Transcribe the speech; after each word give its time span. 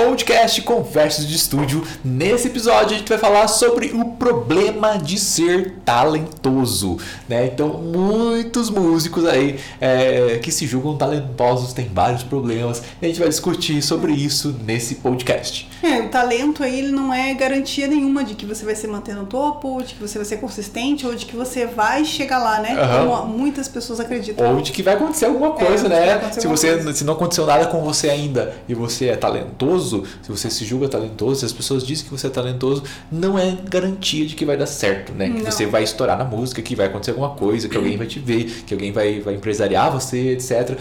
four 0.00 0.09
podcast 0.20 0.60
Conversas 0.62 1.26
de 1.26 1.34
Estúdio. 1.34 1.82
Nesse 2.04 2.48
episódio 2.48 2.94
a 2.94 2.98
gente 2.98 3.08
vai 3.08 3.16
falar 3.16 3.48
sobre 3.48 3.86
o 3.94 4.04
problema 4.04 4.98
de 4.98 5.18
ser 5.18 5.76
talentoso, 5.84 6.98
né? 7.26 7.46
Então 7.46 7.68
muitos 7.78 8.68
músicos 8.68 9.24
aí 9.24 9.58
é, 9.80 10.38
que 10.42 10.52
se 10.52 10.66
julgam 10.66 10.96
talentosos 10.96 11.72
têm 11.72 11.88
vários 11.92 12.22
problemas. 12.22 12.82
E 13.00 13.06
a 13.06 13.08
gente 13.08 13.18
vai 13.18 13.28
discutir 13.30 13.80
sobre 13.82 14.12
isso 14.12 14.54
nesse 14.62 14.96
podcast. 14.96 15.68
É, 15.82 16.00
o 16.00 16.08
talento 16.08 16.62
aí 16.62 16.78
ele 16.80 16.92
não 16.92 17.12
é 17.14 17.32
garantia 17.32 17.86
nenhuma 17.88 18.22
de 18.22 18.34
que 18.34 18.44
você 18.44 18.64
vai 18.64 18.74
se 18.74 18.86
manter 18.86 19.14
no 19.14 19.24
topo, 19.24 19.82
de 19.82 19.94
que 19.94 20.00
você 20.02 20.18
vai 20.18 20.26
ser 20.26 20.36
consistente 20.36 21.06
ou 21.06 21.14
de 21.14 21.24
que 21.24 21.34
você 21.34 21.64
vai 21.66 22.04
chegar 22.04 22.38
lá, 22.38 22.60
né? 22.60 22.74
Aham. 22.78 23.06
Como 23.06 23.38
muitas 23.38 23.68
pessoas 23.68 23.98
acreditam. 24.00 24.54
Ou 24.54 24.60
de 24.60 24.70
que 24.70 24.82
vai 24.82 24.94
acontecer 24.94 25.24
alguma 25.24 25.52
coisa, 25.52 25.86
É, 25.86 25.88
né? 25.88 26.30
Se 26.32 26.46
você 26.46 26.74
coisa. 26.74 26.92
se 26.92 27.04
não 27.04 27.14
aconteceu 27.14 27.46
nada 27.46 27.66
com 27.66 27.80
você 27.82 28.10
ainda 28.10 28.54
e 28.68 28.74
você 28.74 29.06
é 29.06 29.16
talentoso, 29.16 30.04
se 30.22 30.30
você 30.30 30.50
se 30.50 30.64
julga 30.64 30.88
talentoso, 30.88 31.40
se 31.40 31.46
as 31.46 31.52
pessoas 31.52 31.84
dizem 31.86 32.04
que 32.06 32.10
você 32.10 32.26
é 32.26 32.30
talentoso, 32.30 32.82
não 33.10 33.38
é 33.38 33.56
garantia 33.68 34.26
de 34.26 34.34
que 34.34 34.44
vai 34.44 34.56
dar 34.56 34.66
certo, 34.66 35.12
né? 35.12 35.28
Que 35.30 35.42
Não. 35.42 35.50
você 35.50 35.66
vai 35.66 35.82
estourar 35.82 36.16
na 36.18 36.24
música, 36.24 36.60
que 36.62 36.74
vai 36.76 36.86
acontecer 36.86 37.10
alguma 37.12 37.30
coisa, 37.30 37.68
que 37.68 37.76
alguém 37.76 37.96
vai 37.96 38.06
te 38.06 38.18
ver, 38.18 38.44
que 38.66 38.74
alguém 38.74 38.92
vai, 38.92 39.20
vai 39.20 39.34
empresariar 39.34 39.90
você, 39.92 40.32
etc. 40.32 40.78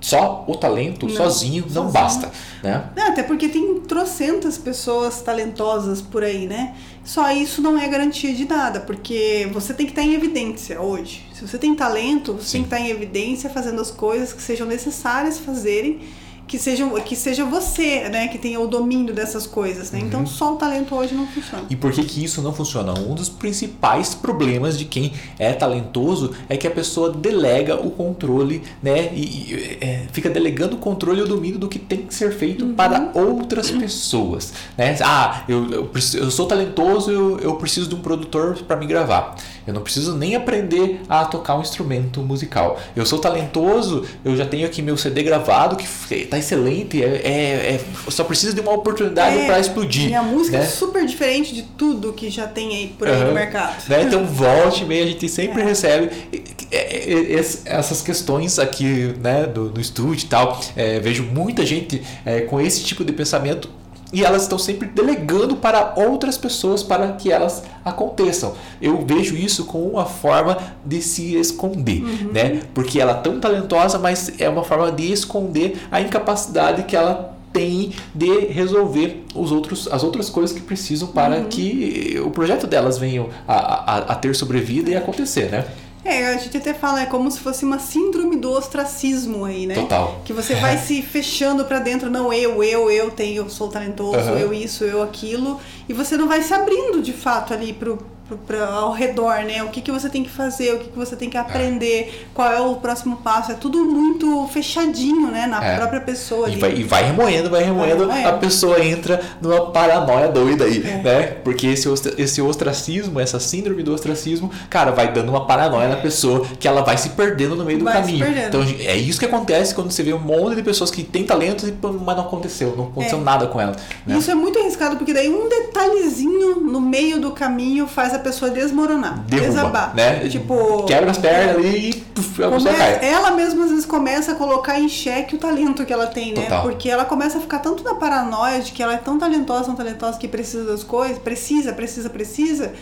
Só 0.00 0.46
o 0.48 0.56
talento 0.56 1.06
Não, 1.06 1.14
sozinho 1.14 1.62
não 1.64 1.90
sozinho. 1.90 1.92
basta, 1.92 2.32
né? 2.62 2.90
Até 3.06 3.22
porque 3.22 3.50
tem 3.50 3.80
trocentas 3.80 4.56
pessoas 4.56 5.20
talentosas 5.20 6.00
por 6.00 6.24
aí, 6.24 6.46
né? 6.46 6.74
Só 7.04 7.30
isso 7.32 7.60
não 7.60 7.78
é 7.78 7.86
garantia 7.86 8.32
de 8.34 8.46
nada, 8.46 8.80
porque 8.80 9.46
você 9.52 9.74
tem 9.74 9.84
que 9.84 9.92
estar 9.92 10.02
em 10.02 10.14
evidência 10.14 10.80
hoje. 10.80 11.26
Se 11.34 11.46
você 11.46 11.58
tem 11.58 11.74
talento, 11.74 12.32
você 12.32 12.44
Sim. 12.46 12.52
tem 12.52 12.62
que 12.62 12.66
estar 12.74 12.80
em 12.80 12.88
evidência 12.90 13.50
fazendo 13.50 13.80
as 13.80 13.90
coisas 13.90 14.32
que 14.32 14.40
sejam 14.40 14.66
necessárias 14.66 15.38
fazerem, 15.38 16.00
que 16.50 16.58
sejam 16.58 16.90
que 17.00 17.14
seja 17.14 17.44
você, 17.44 18.08
né, 18.08 18.26
que 18.26 18.36
tenha 18.36 18.58
o 18.58 18.66
domínio 18.66 19.14
dessas 19.14 19.46
coisas, 19.46 19.92
né? 19.92 20.00
Uhum. 20.00 20.06
Então 20.06 20.26
só 20.26 20.54
o 20.54 20.56
talento 20.56 20.92
hoje 20.96 21.14
não 21.14 21.24
funciona. 21.24 21.62
E 21.70 21.76
por 21.76 21.92
que, 21.92 22.02
que 22.02 22.24
isso 22.24 22.42
não 22.42 22.52
funciona? 22.52 22.92
Um 22.92 23.14
dos 23.14 23.28
principais 23.28 24.16
problemas 24.16 24.76
de 24.76 24.84
quem 24.84 25.12
é 25.38 25.52
talentoso 25.52 26.32
é 26.48 26.56
que 26.56 26.66
a 26.66 26.70
pessoa 26.72 27.10
delega 27.12 27.76
o 27.76 27.92
controle, 27.92 28.64
né? 28.82 29.14
E, 29.14 29.20
e, 29.20 29.78
é, 29.80 30.06
fica 30.10 30.28
delegando 30.28 30.74
o 30.74 30.78
controle 30.80 31.20
e 31.20 31.22
o 31.22 31.28
domínio 31.28 31.56
do 31.56 31.68
que 31.68 31.78
tem 31.78 31.98
que 31.98 32.12
ser 32.12 32.32
feito 32.32 32.66
para 32.74 33.12
outras 33.14 33.70
pessoas. 33.70 34.52
Né? 34.76 34.98
Ah, 35.04 35.44
eu, 35.48 35.70
eu, 35.70 35.90
eu 36.14 36.30
sou 36.32 36.46
talentoso, 36.46 37.12
eu, 37.12 37.38
eu 37.38 37.54
preciso 37.54 37.88
de 37.88 37.94
um 37.94 38.00
produtor 38.00 38.58
para 38.66 38.76
me 38.76 38.86
gravar. 38.86 39.36
Eu 39.70 39.74
não 39.74 39.82
preciso 39.82 40.16
nem 40.16 40.34
aprender 40.34 41.00
a 41.08 41.24
tocar 41.24 41.56
um 41.56 41.60
instrumento 41.60 42.20
musical. 42.22 42.78
Eu 42.96 43.06
sou 43.06 43.20
talentoso, 43.20 44.04
eu 44.24 44.36
já 44.36 44.44
tenho 44.44 44.66
aqui 44.66 44.82
meu 44.82 44.96
CD 44.96 45.22
gravado 45.22 45.76
que 45.76 45.86
está 46.14 46.36
excelente, 46.38 47.02
é, 47.02 47.06
é- 47.06 47.74
é- 47.76 47.80
só 48.10 48.24
preciso 48.24 48.52
de 48.54 48.60
uma 48.60 48.72
oportunidade 48.72 49.38
É, 49.38 49.46
para 49.46 49.60
explodir. 49.60 50.10
E 50.10 50.14
a 50.14 50.22
música 50.22 50.58
né? 50.58 50.64
é 50.64 50.66
super 50.66 51.06
diferente 51.06 51.54
de 51.54 51.62
tudo 51.62 52.12
que 52.12 52.28
já 52.30 52.48
tem 52.48 52.68
aí 52.74 52.86
por 52.98 53.06
aí 53.06 53.14
Aham. 53.14 53.26
no 53.26 53.32
mercado. 53.32 53.76
Né? 53.88 54.02
Então, 54.02 54.24
volte 54.26 54.82
e 54.82 54.86
meia, 54.86 55.04
a 55.04 55.06
gente 55.06 55.28
sempre 55.28 55.62
É. 55.62 55.64
recebe 55.64 56.10
é, 56.72 57.12
é, 57.14 57.34
essas 57.66 58.02
questões 58.02 58.58
aqui 58.58 59.14
né, 59.22 59.46
do, 59.46 59.68
do 59.68 59.80
estúdio 59.80 60.24
e 60.24 60.28
tal. 60.28 60.60
Vejo 61.02 61.22
muita 61.24 61.64
gente 61.64 62.02
com 62.48 62.60
esse 62.60 62.82
tipo 62.82 63.04
de 63.04 63.12
pensamento 63.12 63.68
e 64.12 64.24
elas 64.24 64.42
estão 64.42 64.58
sempre 64.58 64.88
delegando 64.88 65.56
para 65.56 65.94
outras 65.96 66.36
pessoas 66.36 66.82
para 66.82 67.12
que 67.12 67.30
elas 67.30 67.62
aconteçam. 67.84 68.54
Eu 68.82 69.04
vejo 69.06 69.36
isso 69.36 69.64
como 69.64 69.84
uma 69.88 70.04
forma 70.06 70.56
de 70.84 71.00
se 71.00 71.34
esconder, 71.36 72.02
Uhum. 72.02 72.32
né? 72.32 72.60
Porque 72.74 73.00
ela 73.00 73.12
é 73.12 73.14
tão 73.22 73.38
talentosa, 73.38 73.98
mas 73.98 74.32
é 74.40 74.48
uma 74.48 74.64
forma 74.64 74.90
de 74.90 75.12
esconder 75.12 75.78
a 75.90 76.00
incapacidade 76.00 76.82
que 76.84 76.96
ela 76.96 77.36
tem 77.52 77.92
de 78.14 78.46
resolver 78.46 79.24
os 79.34 79.50
outros, 79.50 79.88
as 79.90 80.04
outras 80.04 80.30
coisas 80.30 80.54
que 80.54 80.62
precisam 80.62 81.08
para 81.08 81.36
Uhum. 81.38 81.44
que 81.46 82.20
o 82.24 82.30
projeto 82.30 82.66
delas 82.66 82.96
venham 82.98 83.28
a, 83.46 83.54
a, 83.54 83.98
a 84.12 84.14
ter 84.14 84.34
sobrevida 84.36 84.90
e 84.90 84.96
acontecer, 84.96 85.50
né? 85.50 85.64
É, 86.04 86.28
a 86.28 86.36
gente 86.38 86.56
até 86.56 86.72
fala, 86.72 87.02
é 87.02 87.06
como 87.06 87.30
se 87.30 87.40
fosse 87.40 87.64
uma 87.64 87.78
síndrome 87.78 88.36
do 88.36 88.50
ostracismo 88.50 89.44
aí, 89.44 89.66
né? 89.66 89.74
Total. 89.74 90.20
Que 90.24 90.32
você 90.32 90.54
vai 90.54 90.78
se 90.78 91.02
fechando 91.02 91.64
pra 91.64 91.78
dentro, 91.78 92.10
não, 92.10 92.32
eu, 92.32 92.62
eu, 92.62 92.90
eu 92.90 93.10
tenho, 93.10 93.42
eu 93.42 93.50
sou 93.50 93.68
talentoso, 93.68 94.16
Aham. 94.16 94.38
eu 94.38 94.52
isso, 94.52 94.84
eu 94.84 95.02
aquilo, 95.02 95.60
e 95.88 95.92
você 95.92 96.16
não 96.16 96.26
vai 96.26 96.42
se 96.42 96.54
abrindo 96.54 97.02
de 97.02 97.12
fato 97.12 97.52
ali 97.52 97.72
pro, 97.72 97.98
pra- 98.36 98.66
ao 98.68 98.92
redor, 98.92 99.44
né? 99.44 99.62
O 99.62 99.68
que, 99.68 99.80
que 99.80 99.90
você 99.90 100.08
tem 100.08 100.22
que 100.22 100.30
fazer, 100.30 100.74
o 100.74 100.78
que, 100.78 100.88
que 100.90 100.98
você 100.98 101.16
tem 101.16 101.28
que 101.30 101.36
aprender, 101.36 102.26
qual 102.34 102.50
é 102.52 102.60
o 102.60 102.76
próximo 102.76 103.16
passo, 103.18 103.52
é 103.52 103.54
tudo 103.54 103.84
muito 103.84 104.46
fechadinho, 104.52 105.28
né? 105.30 105.46
Na 105.46 105.62
É. 105.64 105.76
própria 105.76 106.00
pessoa 106.00 106.48
E 106.48 106.56
vai, 106.56 106.74
e 106.74 106.82
vai 106.82 107.04
remoendo, 107.04 107.50
vai 107.50 107.62
remoendo, 107.62 108.06
Vai 108.06 108.18
remoendo. 108.18 108.28
a 108.36 108.38
pessoa 108.38 108.84
entra 108.84 109.20
numa 109.40 109.70
paranoia 109.70 110.28
doida 110.28 110.64
aí, 110.64 110.82
É. 110.86 111.02
né? 111.02 111.22
Porque 111.44 111.66
esse, 111.66 111.88
esse 112.18 112.40
ostracismo, 112.42 113.18
essa 113.20 113.38
síndrome 113.40 113.82
do 113.82 113.92
ostracismo, 113.92 114.50
cara, 114.68 114.90
vai 114.92 115.12
dando 115.12 115.30
uma 115.30 115.46
paranoia 115.46 115.88
na 115.88 115.96
pessoa 115.96 116.46
que 116.58 116.66
ela 116.68 116.82
vai 116.82 116.96
se 116.96 117.10
perdendo 117.10 117.56
no 117.56 117.64
meio 117.64 117.78
do 117.78 117.84
Vai 117.84 117.94
caminho. 117.94 118.26
Então 118.26 118.62
é 118.62 118.96
isso 118.96 119.18
que 119.18 119.26
acontece 119.26 119.74
quando 119.74 119.90
você 119.90 120.02
vê 120.02 120.12
um 120.12 120.18
monte 120.18 120.56
de 120.56 120.62
pessoas 120.62 120.90
que 120.90 121.02
têm 121.02 121.24
talento, 121.24 121.70
pô, 121.80 121.92
mas 121.92 122.16
não 122.16 122.24
aconteceu, 122.24 122.74
não 122.76 122.84
aconteceu 122.84 123.18
É. 123.18 123.22
nada 123.22 123.46
com 123.46 123.60
ela. 123.60 123.74
Né? 124.06 124.16
Isso 124.18 124.30
é 124.30 124.34
muito 124.34 124.58
arriscado, 124.58 124.96
porque 124.96 125.12
daí 125.12 125.28
um 125.28 125.48
detalhezinho 125.48 126.56
no 126.60 126.80
meio 126.80 127.20
do 127.20 127.30
caminho 127.30 127.86
faz 127.86 128.14
a 128.14 128.18
pessoa 128.20 128.50
desmoronar, 128.50 129.18
Derruba, 129.26 129.48
desabar. 129.48 129.94
né? 129.94 130.28
Tipo, 130.28 130.84
Quebra 130.84 131.10
as 131.10 131.18
pernas 131.18 131.56
ali 131.56 131.90
e 131.90 131.94
puf, 131.94 132.42
a 132.42 132.50
pessoa 132.50 132.74
cai. 132.74 132.98
ela 133.04 133.30
mesma 133.32 133.64
às 133.64 133.70
vezes 133.70 133.86
começa 133.86 134.32
a 134.32 134.34
colocar 134.34 134.78
em 134.78 134.88
xeque 134.88 135.34
o 135.34 135.38
talento 135.38 135.84
que 135.84 135.92
ela 135.92 136.06
tem, 136.06 136.34
né? 136.34 136.42
Total. 136.42 136.62
Porque 136.62 136.88
ela 136.88 137.04
começa 137.04 137.38
a 137.38 137.40
ficar 137.40 137.58
tanto 137.58 137.82
na 137.82 137.94
paranoia 137.94 138.60
de 138.60 138.72
que 138.72 138.82
ela 138.82 138.94
é 138.94 138.98
tão 138.98 139.18
talentosa, 139.18 139.64
tão 139.64 139.74
talentosa 139.74 140.18
que 140.18 140.28
precisa 140.28 140.64
das 140.64 140.82
coisas, 140.84 141.18
precisa, 141.18 141.72
precisa, 141.72 142.08
precisa. 142.10 142.72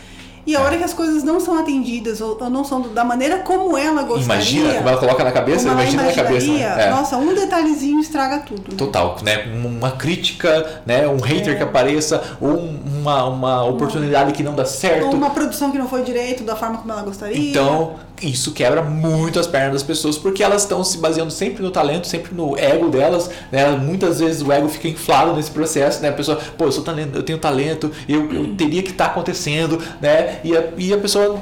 E 0.48 0.56
a 0.56 0.60
É. 0.60 0.62
hora 0.62 0.78
que 0.78 0.84
as 0.84 0.94
coisas 0.94 1.22
não 1.22 1.38
são 1.38 1.58
atendidas 1.58 2.22
ou, 2.22 2.38
ou 2.40 2.48
não 2.48 2.64
são 2.64 2.80
da 2.80 3.04
maneira 3.04 3.38
como 3.40 3.76
ela 3.76 4.02
gostaria. 4.02 4.24
Imagina 4.24 4.74
como 4.76 4.88
ela 4.88 4.96
coloca 4.98 5.22
na 5.22 5.30
cabeça, 5.30 5.68
imagina 5.68 6.04
na 6.04 6.12
cabeça. 6.12 6.46
né? 6.50 6.86
É. 6.86 6.90
Nossa, 6.90 7.16
um 7.18 7.34
detalhezinho 7.34 8.00
estraga 8.00 8.38
tudo. 8.38 8.74
Total, 8.74 9.16
né? 9.22 9.44
Uma 9.62 9.90
crítica, 9.90 10.80
né? 10.86 11.06
Um 11.06 11.20
hater 11.20 11.56
que 11.56 11.62
apareça, 11.62 12.22
ou 12.40 12.50
um- 12.52 12.80
uma, 13.00 13.24
uma 13.24 13.64
oportunidade 13.64 14.32
que 14.32 14.42
não 14.42 14.54
dá 14.54 14.64
certo. 14.64 15.06
Ou 15.08 15.12
uma 15.14 15.30
produção 15.30 15.70
que 15.70 15.76
não 15.78 15.86
foi 15.88 16.02
direito 16.02 16.42
da 16.44 16.56
forma 16.56 16.78
como 16.78 16.90
ela 16.92 17.02
gostaria. 17.02 17.50
Então, 17.50 17.96
isso 18.22 18.52
quebra 18.52 18.82
muito 18.82 19.38
as 19.38 19.46
pernas 19.46 19.72
das 19.74 19.82
pessoas, 19.82 20.18
porque 20.18 20.42
elas 20.42 20.62
estão 20.62 20.82
se 20.82 20.98
baseando 20.98 21.30
sempre 21.30 21.62
no 21.62 21.70
talento, 21.70 22.06
sempre 22.06 22.34
no 22.34 22.56
ego 22.56 22.88
delas, 22.88 23.30
né? 23.52 23.68
Muitas 23.70 24.20
vezes 24.20 24.42
o 24.42 24.50
ego 24.52 24.68
fica 24.68 24.88
inflado 24.88 25.34
nesse 25.34 25.50
processo, 25.50 26.00
né? 26.02 26.08
A 26.08 26.12
pessoa, 26.12 26.38
pô, 26.56 26.64
eu, 26.66 26.72
sou 26.72 26.82
talento, 26.84 27.14
eu 27.16 27.22
tenho 27.22 27.38
talento, 27.38 27.90
eu, 28.08 28.32
eu 28.32 28.54
teria 28.56 28.82
que 28.82 28.90
estar 28.90 29.06
acontecendo, 29.06 29.78
né? 30.00 30.40
E 30.44 30.56
a, 30.56 30.64
e 30.76 30.92
a 30.92 30.98
pessoa 30.98 31.40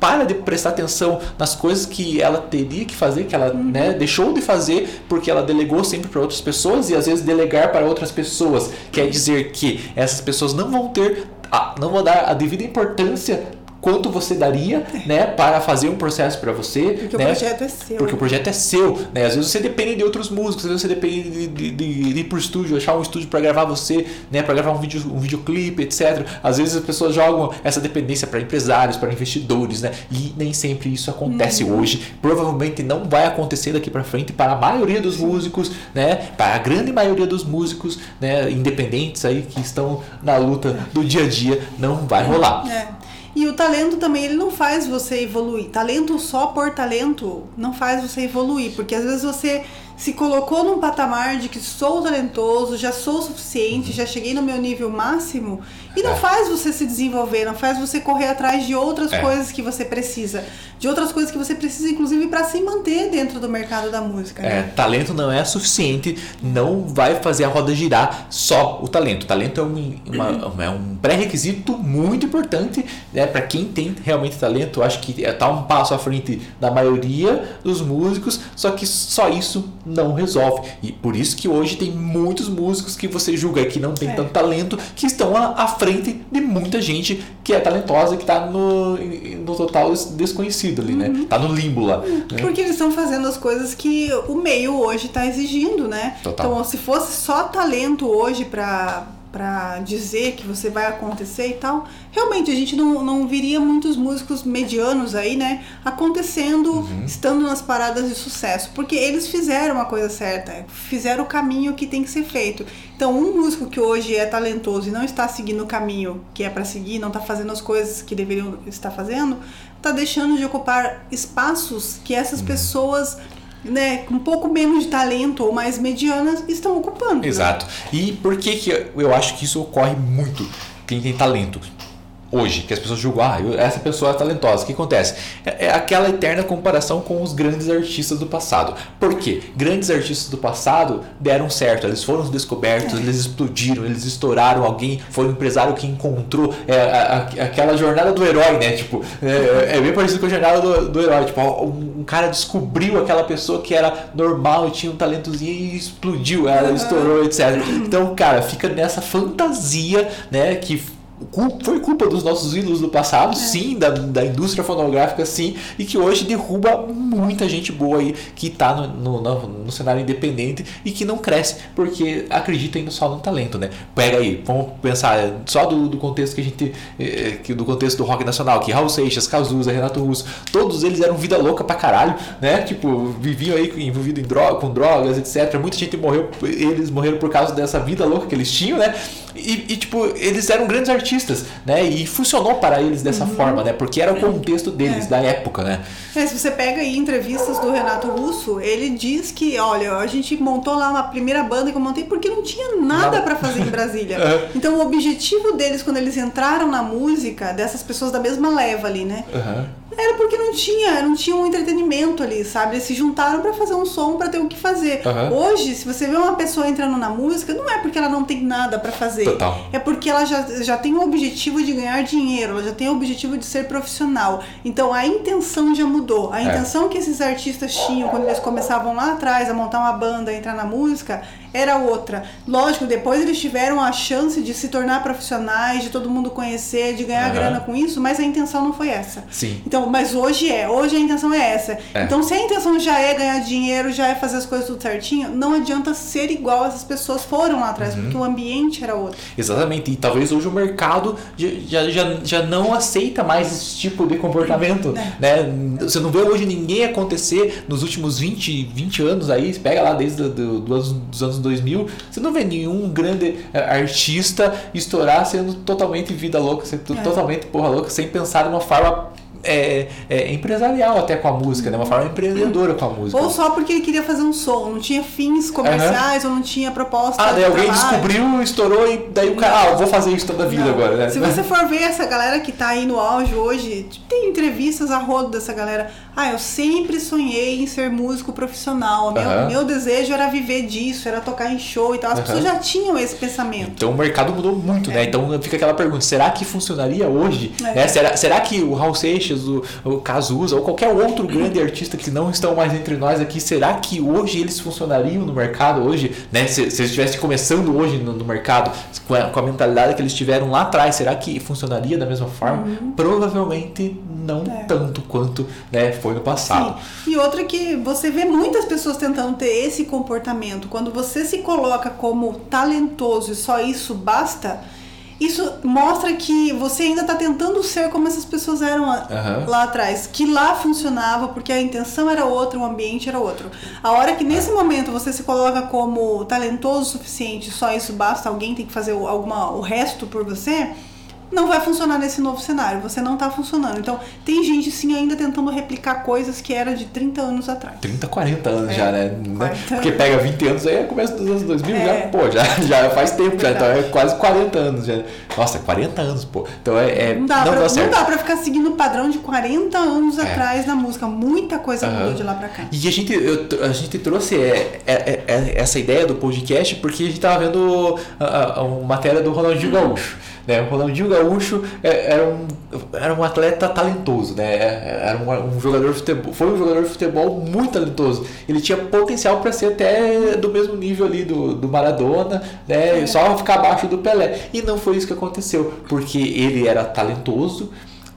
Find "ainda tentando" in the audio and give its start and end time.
344.94-345.50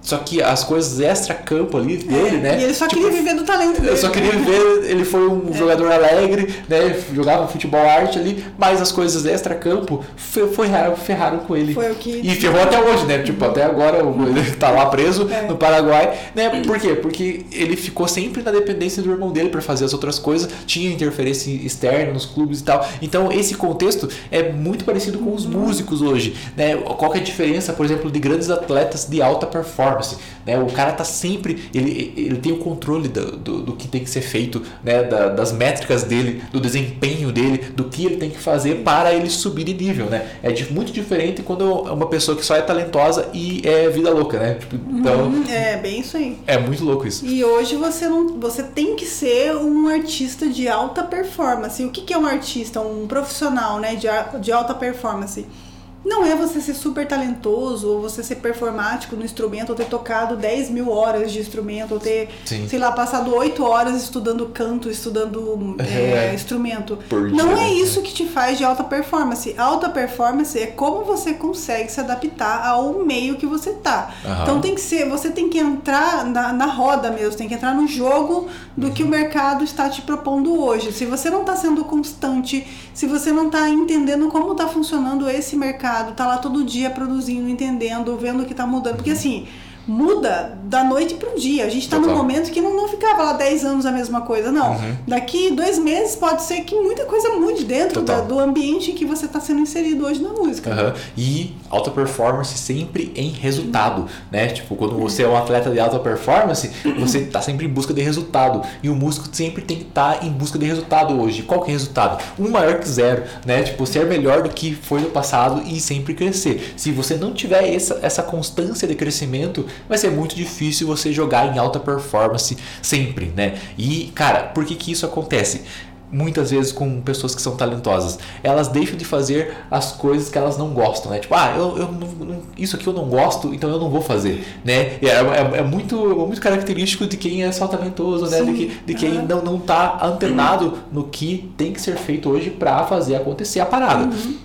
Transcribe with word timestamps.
só 0.06 0.18
que 0.18 0.40
as 0.40 0.64
coisas 0.64 1.00
extra-campo 1.00 1.78
ali 1.78 1.98
dele, 1.98 2.38
é, 2.38 2.40
né? 2.40 2.60
E 2.60 2.64
ele 2.64 2.76
só 2.76 2.88
tipo, 2.88 3.02
queria 3.02 3.18
viver 3.18 3.34
do 3.34 3.44
talento 3.44 3.82
dele. 3.82 3.94
Eu 3.94 3.98
só 3.98 4.10
queria 4.10 4.32
viver, 4.34 4.86
ele 4.88 5.04
foi 5.04 5.28
um 5.28 5.50
é. 5.50 5.58
jogador 5.58 5.92
alegre, 5.92 6.54
né? 6.70 6.96
Jogava 7.12 7.48
futebol 7.48 7.82
arte 7.82 8.20
ali, 8.20 8.46
mas 8.56 8.80
as 8.80 8.92
coisas 8.92 9.26
extra-campo 9.26 10.06
ferraram, 10.16 10.96
ferraram 10.96 11.40
com 11.40 11.58
ele. 11.58 11.74
Foi 11.74 11.92
o 11.92 11.96
que. 11.96 12.22
E 12.24 12.36
ferrou 12.36 12.62
até 12.62 12.80
hoje, 12.80 13.06
né? 13.06 13.24
Tipo, 13.24 13.46
até 13.46 13.64
agora 13.64 13.98
ele 13.98 14.52
tá 14.58 14.70
lá 14.70 14.86
preso 14.86 15.28
é. 15.28 15.48
no 15.48 15.58
Paraguai, 15.58 16.16
né? 16.36 16.62
Por 16.62 16.80
quê? 16.80 16.94
Porque 16.94 17.48
ele 17.52 17.76
ficou 17.76 18.08
sempre 18.08 18.44
na 18.44 18.52
dependência 18.52 19.02
do 19.02 19.10
irmão 19.10 19.32
dele 19.32 19.50
para 19.50 19.62
fazer 19.62 19.86
as 19.86 19.94
outras 19.94 20.20
coisas, 20.20 20.48
tinha 20.68 20.92
interferência 20.92 21.50
externa 21.50 22.14
nos 22.14 22.28
clubes 22.28 22.60
e 22.60 22.64
tal. 22.64 22.88
Então, 23.02 23.32
esse 23.32 23.56
contexto 23.56 24.08
é 24.32 24.52
muito 24.52 24.86
parecido 24.86 25.18
com 25.18 25.34
os 25.34 25.48
músicos 25.48 26.04
hoje, 26.04 26.36
né? 26.56 26.76
Qual 26.76 27.10
que 27.10 27.18
é 27.18 27.22
a 27.22 27.24
diferença, 27.24 27.74
por 27.74 27.84
exemplo, 27.84 28.12
de 28.12 28.20
grandes 28.20 28.52
atletas 28.52 29.06
de 29.06 29.20
alta 29.20 29.48
performance? 29.48 29.95
Performance. 29.96 30.18
Né? 30.46 30.60
O 30.60 30.68
cara 30.68 30.92
tá 30.92 31.04
sempre. 31.04 31.70
Ele, 31.74 32.14
ele 32.16 32.38
tem 32.38 32.52
o 32.52 32.58
controle 32.58 33.08
do, 33.08 33.38
do, 33.38 33.62
do 33.62 33.75
que 33.75 33.88
tem 33.88 34.04
que 34.04 34.10
ser 34.10 34.22
feito, 34.22 34.62
né? 34.84 35.04
Da, 35.04 35.30
das 35.30 35.52
métricas 35.52 36.04
dele, 36.04 36.44
do 36.52 36.60
desempenho 36.60 37.32
dele, 37.32 37.58
do 37.75 37.86
que 37.86 38.06
ele 38.06 38.18
tem 38.18 38.30
que 38.30 38.40
fazer 38.40 38.84
para 38.84 39.14
ele 39.14 39.30
subir 39.30 39.64
de 39.64 39.74
nível. 39.74 40.06
Né? 40.08 40.28
É 40.44 40.52
de, 40.52 40.72
muito 40.72 40.92
diferente 40.92 41.42
quando 41.42 41.88
é 41.88 41.92
uma 41.92 42.08
pessoa 42.08 42.38
que 42.38 42.46
só 42.46 42.56
é 42.56 42.62
talentosa 42.62 43.30
e 43.34 43.62
é 43.66 43.90
vida 43.90 44.12
louca, 44.12 44.40
né? 44.40 44.56
Tipo, 44.56 44.75
então, 44.75 45.25
uhum, 45.25 45.44
é 45.50 45.78
bem 45.78 46.00
isso 46.00 46.18
aí. 46.18 46.38
É 46.46 46.58
muito 46.58 46.84
louco 46.84 47.08
isso. 47.08 47.25
E 47.25 47.44
hoje 47.44 47.75
você 47.75 48.08
não. 48.08 48.40
Você 48.40 48.64
tem 48.64 48.96
que 48.96 49.06
ser 49.06 49.56
um 49.56 49.88
artista 49.88 50.48
de 50.48 50.68
alta 50.68 51.04
performance. 51.04 51.84
O 51.84 51.90
que, 51.90 52.02
que 52.02 52.14
é 52.14 52.18
um 52.18 52.25
artista? 52.25 52.82
Um 52.82 53.08
profissional 53.08 53.80
né, 53.80 53.96
de, 53.96 54.08
de 54.40 54.52
alta 54.52 54.74
performance 54.74 55.46
não 56.06 56.24
é 56.24 56.36
você 56.36 56.62
ser 56.62 56.76
super 56.76 57.08
talentoso 57.08 57.90
ou 57.90 58.02
você 58.02 58.24
ser 58.24 58.36
performático 58.36 59.16
no 59.16 59.26
instrumento 59.26 59.72
ou 59.72 59.76
ter 59.76 59.86
tocado 59.86 60.38
10 60.38 60.70
mil 60.70 60.90
horas 60.90 61.32
de 61.32 61.40
instrumento 61.40 61.96
ou 61.96 62.00
ter, 62.00 62.30
Sim. 62.46 62.68
sei 62.70 62.78
lá, 62.78 62.92
passado 62.92 63.34
8 63.36 63.64
horas 63.64 64.04
estudando 64.04 64.46
canto, 64.48 64.90
estudando 64.90 65.76
é, 65.82 66.30
é, 66.30 66.34
instrumento. 66.34 67.00
Não 67.34 67.58
é 67.58 67.74
isso 67.74 68.04
que 68.04 68.14
te 68.14 68.28
faz 68.28 68.58
de 68.58 68.64
alta 68.64 68.84
performance. 68.84 69.56
Alta 69.58 69.90
performance 69.90 70.58
é 70.58 70.68
como 70.68 71.04
você 71.04 71.34
consegue 71.34 71.92
se 71.92 72.00
adaptar 72.00 72.68
ao 72.68 72.94
meio 73.04 73.36
que 73.36 73.48
você 73.48 73.74
tá. 73.74 74.14
Uhum. 74.24 74.44
Então 74.44 74.62
tem 74.62 74.76
que 74.76 74.82
ser, 74.82 75.10
você 75.10 75.32
tem 75.32 75.50
que 75.50 75.58
entrar 75.58 76.24
na, 76.26 76.54
na 76.54 76.66
roda 76.66 77.10
mesmo, 77.10 77.36
tem 77.36 77.48
que 77.48 77.56
entrar 77.56 77.74
no 77.74 77.88
jogo 77.88 78.48
do 78.78 78.88
uhum. 78.88 78.94
que 78.94 79.02
o 79.02 79.08
mercado 79.08 79.64
está 79.64 79.90
te 79.90 80.04
propondo 80.04 80.62
hoje. 80.62 80.92
Se 80.92 81.06
você 81.06 81.32
não 81.32 81.42
está 81.42 81.56
sendo 81.56 81.84
constante, 81.84 82.66
se 82.94 83.08
você 83.08 83.32
não 83.32 83.48
está 83.48 83.68
entendendo 83.70 84.28
como 84.28 84.52
está 84.52 84.68
funcionando 84.68 85.28
esse 85.28 85.56
mercado, 85.56 85.95
mercado, 85.96 86.14
tá 86.14 86.28
lá 86.28 86.38
todo 86.38 86.64
dia 86.64 86.90
produzindo, 86.90 87.50
entendendo, 87.50 88.18
vendo 88.18 88.44
o 88.44 88.46
que 88.46 88.54
tá 88.54 88.68
mudando. 88.68 88.98
Porque 88.98 89.12
assim, 89.12 89.48
muda 89.88 90.58
da 90.63 90.84
noite 90.84 91.15
para 91.15 91.30
o 91.30 91.39
dia. 91.39 91.65
A 91.65 91.70
gente 91.70 91.84
está 91.84 92.00
num 92.00 92.15
momento 92.15 92.51
que 92.51 92.62
não, 92.62 92.75
não 92.75 92.88
ficava 92.88 93.24
lá 93.24 93.34
10 93.34 93.65
anos 93.65 93.86
a 93.86 93.92
mesma 93.92 94.22
coisa, 94.22 94.51
não. 94.51 94.72
Uhum. 94.72 94.96
Daqui 95.08 95.51
dois 95.51 95.77
meses 95.77 96.15
pode 96.15 96.44
ser 96.44 96.62
que 96.62 96.75
muita 96.75 97.06
coisa 97.06 97.30
mude 97.30 97.63
dentro 97.63 98.01
da, 98.01 98.22
do 98.22 98.39
ambiente 98.39 98.92
em 98.92 98.96
que 98.96 99.06
você 99.06 99.25
está 99.25 99.39
sendo 99.39 99.60
inserido 99.62 100.06
hoje 100.06 100.22
na 100.22 100.30
música. 100.30 100.70
Uhum. 100.70 100.94
E 101.18 101.56
alta 101.70 101.92
performance 101.92 102.58
sempre 102.58 103.12
em 103.15 103.30
resultado, 103.30 104.01
uhum. 104.01 104.08
né? 104.32 104.48
Tipo, 104.48 104.75
quando 104.75 104.98
você 104.98 105.24
é 105.24 105.27
um 105.27 105.38
atleta 105.38 105.70
de 105.70 105.80
alta 105.80 106.00
performance, 106.00 106.72
você 107.00 107.20
está 107.20 107.42
sempre 107.42 107.65
em 107.65 107.70
busca 107.70 107.94
de 107.94 108.01
resultado. 108.01 108.62
E 108.82 108.89
o 108.89 108.96
músico 108.96 109.27
sempre 109.32 109.62
tem 109.62 109.77
que 109.77 109.84
estar 109.84 110.20
tá 110.20 110.25
em 110.25 110.32
busca 110.32 110.58
de 110.58 110.65
resultado 110.65 111.20
hoje. 111.22 111.44
Qual 111.44 111.62
que 111.62 111.68
é 111.68 111.74
o 111.74 111.74
resultado? 111.74 112.24
Um 112.39 112.50
maior 112.50 112.80
que 112.80 112.88
zero, 112.88 113.24
né? 113.46 113.63
Tipo, 113.63 113.86
ser 113.86 114.06
melhor 114.06 114.42
do 114.42 114.50
que 114.50 114.74
foi 114.74 115.01
no 115.01 115.10
passado 115.10 115.62
e 115.65 115.80
sempre 115.80 116.13
crescer. 116.13 116.74
Se 116.75 116.92
você 116.92 117.15
não 117.15 117.34
tiver 117.34 117.74
essa, 117.74 118.00
essa 118.01 118.24
constância 118.24 118.88
de 118.88 118.96
crescimento, 118.96 119.65
vai 119.88 119.98
ser 119.98 120.12
muito 120.12 120.36
difícil 120.36 120.88
você 120.88 121.12
jogar 121.12 121.55
em 121.55 121.60
alta 121.60 121.79
performance 121.79 122.58
sempre, 122.82 123.32
né? 123.36 123.55
E, 123.77 124.12
cara, 124.15 124.44
por 124.44 124.65
que 124.65 124.75
que 124.75 124.91
isso 124.91 125.05
acontece? 125.05 125.63
muitas 126.12 126.51
vezes 126.51 126.72
com 126.72 127.01
pessoas 127.01 127.36
que 127.36 127.41
são 127.41 127.55
talentosas. 127.55 128.17
Elas 128.44 128.67
deixam 128.67 128.96
de 128.96 129.03
fazer 129.03 129.55
as 129.70 129.91
coisas 129.91 130.29
que 130.29 130.38
elas 130.38 130.58
não 130.58 130.70
gostam, 130.70 131.12
né? 131.12 131.20
Tipo, 131.20 131.36
ah, 131.36 131.53
eu, 131.58 131.77
eu 131.77 131.91
não, 131.91 132.41
isso 132.58 132.75
aqui 132.75 132.88
eu 132.88 132.94
não 132.94 133.05
gosto, 133.10 133.53
então 133.53 133.70
eu 133.70 133.79
não 133.79 133.89
vou 133.89 134.01
fazer, 134.01 134.46
né? 134.63 134.98
É, 135.01 135.08
é, 135.08 135.58
é 135.60 135.62
muito, 135.62 135.98
muito 135.98 136.41
característico 136.41 137.05
de 137.05 137.17
quem 137.17 137.44
é 137.44 137.51
só 137.51 137.67
talentoso, 137.67 138.29
né? 138.29 138.41
De, 138.44 138.53
que, 138.53 138.79
de 138.86 138.94
quem 138.94 139.17
uhum. 139.17 139.25
não, 139.25 139.44
não 139.44 139.60
tá 139.60 140.00
antenado 140.01 140.77
no 140.91 141.03
que 141.05 141.51
tem 141.58 141.74
que 141.74 141.82
ser 141.82 141.98
feito 141.98 142.29
hoje 142.29 142.50
para 142.50 142.84
fazer 142.86 143.15
acontecer 143.15 143.60
a 143.60 143.65
parada. 143.65 144.05
Uhum. 144.05 144.38